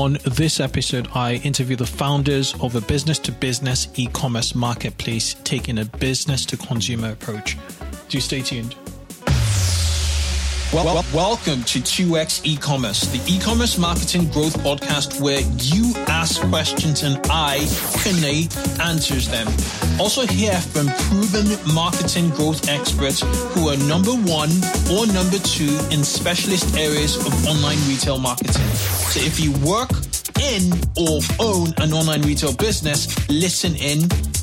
On 0.00 0.16
this 0.24 0.60
episode, 0.60 1.08
I 1.14 1.34
interview 1.44 1.76
the 1.76 1.84
founders 1.84 2.54
of 2.62 2.74
a 2.74 2.80
business 2.80 3.18
to 3.18 3.32
business 3.32 3.86
e 3.96 4.06
commerce 4.06 4.54
marketplace 4.54 5.34
taking 5.44 5.78
a 5.78 5.84
business 5.84 6.46
to 6.46 6.56
consumer 6.56 7.10
approach. 7.10 7.58
Do 8.08 8.18
stay 8.18 8.40
tuned. 8.40 8.74
Well, 10.72 10.86
well, 10.86 11.04
welcome 11.12 11.64
to 11.64 11.80
2x 11.80 12.46
e-commerce, 12.46 13.02
the 13.08 13.20
e-commerce 13.30 13.76
marketing 13.76 14.30
growth 14.30 14.56
podcast 14.60 15.20
where 15.20 15.42
you 15.58 15.92
ask 16.06 16.40
questions 16.48 17.02
and 17.02 17.18
I, 17.28 17.58
Kunle, 18.00 18.80
answers 18.80 19.28
them. 19.28 19.48
Also 20.00 20.26
hear 20.26 20.54
from 20.54 20.86
proven 21.10 21.46
marketing 21.74 22.30
growth 22.30 22.70
experts 22.70 23.20
who 23.52 23.68
are 23.68 23.76
number 23.86 24.12
one 24.12 24.48
or 24.90 25.06
number 25.12 25.38
two 25.40 25.78
in 25.90 26.02
specialist 26.02 26.74
areas 26.74 27.18
of 27.18 27.46
online 27.46 27.76
retail 27.86 28.18
marketing. 28.18 28.64
So 29.12 29.20
if 29.20 29.38
you 29.38 29.52
work 29.60 29.90
in 30.40 30.72
or 30.96 31.20
own 31.38 31.74
an 31.84 31.92
online 31.92 32.22
retail 32.22 32.54
business, 32.54 33.12
listen 33.28 33.76
in, 33.76 34.08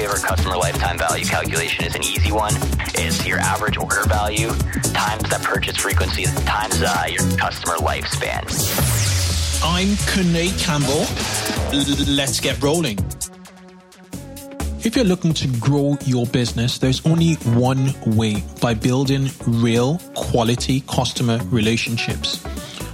Favorite 0.00 0.22
customer 0.22 0.56
lifetime 0.56 0.96
value 0.96 1.26
calculation 1.26 1.84
is 1.84 1.94
an 1.94 2.02
easy 2.02 2.32
one. 2.32 2.54
It's 2.94 3.26
your 3.26 3.38
average 3.38 3.76
order 3.76 4.02
value 4.04 4.48
times 4.94 5.28
that 5.28 5.42
purchase 5.42 5.76
frequency 5.76 6.24
times 6.46 6.80
uh, 6.80 7.04
your 7.06 7.20
customer 7.36 7.74
lifespan. 7.74 8.40
I'm 9.62 9.88
Kunle 10.08 10.58
Campbell. 10.58 11.04
Let's 12.16 12.40
get 12.40 12.62
rolling. 12.62 12.98
If 14.82 14.96
you're 14.96 15.04
looking 15.04 15.34
to 15.34 15.48
grow 15.58 15.98
your 16.06 16.24
business, 16.24 16.78
there's 16.78 17.04
only 17.04 17.34
one 17.34 17.92
way 18.16 18.42
by 18.62 18.72
building 18.72 19.28
real 19.46 19.98
quality 20.14 20.80
customer 20.88 21.40
relationships. 21.50 22.42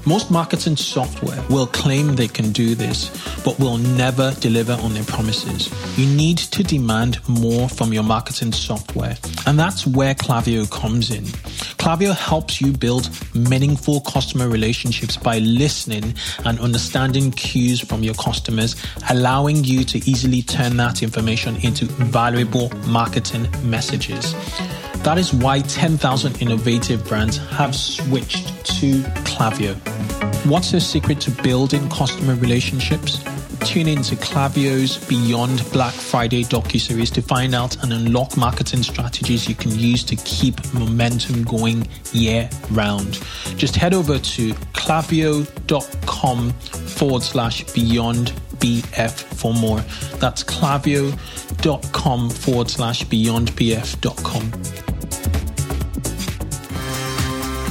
Most 0.06 0.30
marketing 0.30 0.76
software 0.76 1.42
will 1.50 1.66
claim 1.66 2.14
they 2.14 2.28
can 2.28 2.52
do 2.52 2.76
this, 2.76 3.10
but 3.44 3.58
will 3.58 3.76
never 3.76 4.32
deliver 4.38 4.74
on 4.74 4.94
their 4.94 5.02
promises. 5.02 5.68
You 5.98 6.06
need 6.06 6.38
to 6.38 6.62
demand 6.62 7.18
more 7.28 7.68
from 7.68 7.92
your 7.92 8.04
marketing 8.04 8.52
software, 8.52 9.16
and 9.46 9.58
that's 9.58 9.84
where 9.84 10.14
Klaviyo 10.14 10.70
comes 10.70 11.10
in. 11.10 11.24
Klaviyo 11.24 12.14
helps 12.14 12.60
you 12.60 12.72
build 12.72 13.10
meaningful 13.34 14.00
customer 14.02 14.48
relationships 14.48 15.16
by 15.16 15.40
listening 15.40 16.14
and 16.44 16.60
understanding 16.60 17.32
cues 17.32 17.80
from 17.80 18.04
your 18.04 18.14
customers, 18.14 18.76
allowing 19.10 19.64
you 19.64 19.82
to 19.82 19.98
easily 20.08 20.40
turn 20.40 20.76
that 20.76 21.02
information 21.02 21.56
into 21.64 21.86
valuable 21.86 22.70
marketing 22.86 23.48
messages. 23.68 24.34
That 25.06 25.18
is 25.18 25.32
why 25.32 25.60
10,000 25.60 26.42
innovative 26.42 27.06
brands 27.06 27.36
have 27.36 27.76
switched 27.76 28.48
to 28.80 29.02
Klaviyo. 29.22 29.76
What's 30.46 30.72
the 30.72 30.80
secret 30.80 31.20
to 31.20 31.30
building 31.30 31.88
customer 31.90 32.34
relationships? 32.34 33.22
Tune 33.60 33.86
in 33.86 34.02
to 34.02 34.16
Klaviyo's 34.16 34.98
Beyond 35.06 35.62
Black 35.70 35.94
Friday 35.94 36.42
docu-series 36.42 37.12
to 37.12 37.22
find 37.22 37.54
out 37.54 37.80
and 37.84 37.92
unlock 37.92 38.36
marketing 38.36 38.82
strategies 38.82 39.48
you 39.48 39.54
can 39.54 39.70
use 39.78 40.02
to 40.02 40.16
keep 40.16 40.56
momentum 40.74 41.44
going 41.44 41.86
year 42.12 42.50
round. 42.72 43.20
Just 43.56 43.76
head 43.76 43.94
over 43.94 44.18
to 44.18 44.54
klaviyo.com 44.74 46.50
forward 46.50 47.22
slash 47.22 47.62
beyond 47.72 48.32
BF 48.56 49.12
for 49.12 49.54
more. 49.54 49.78
That's 50.18 50.42
klaviyo.com 50.42 52.30
forward 52.30 52.68
slash 52.68 53.04
beyondbf.com. 53.04 54.85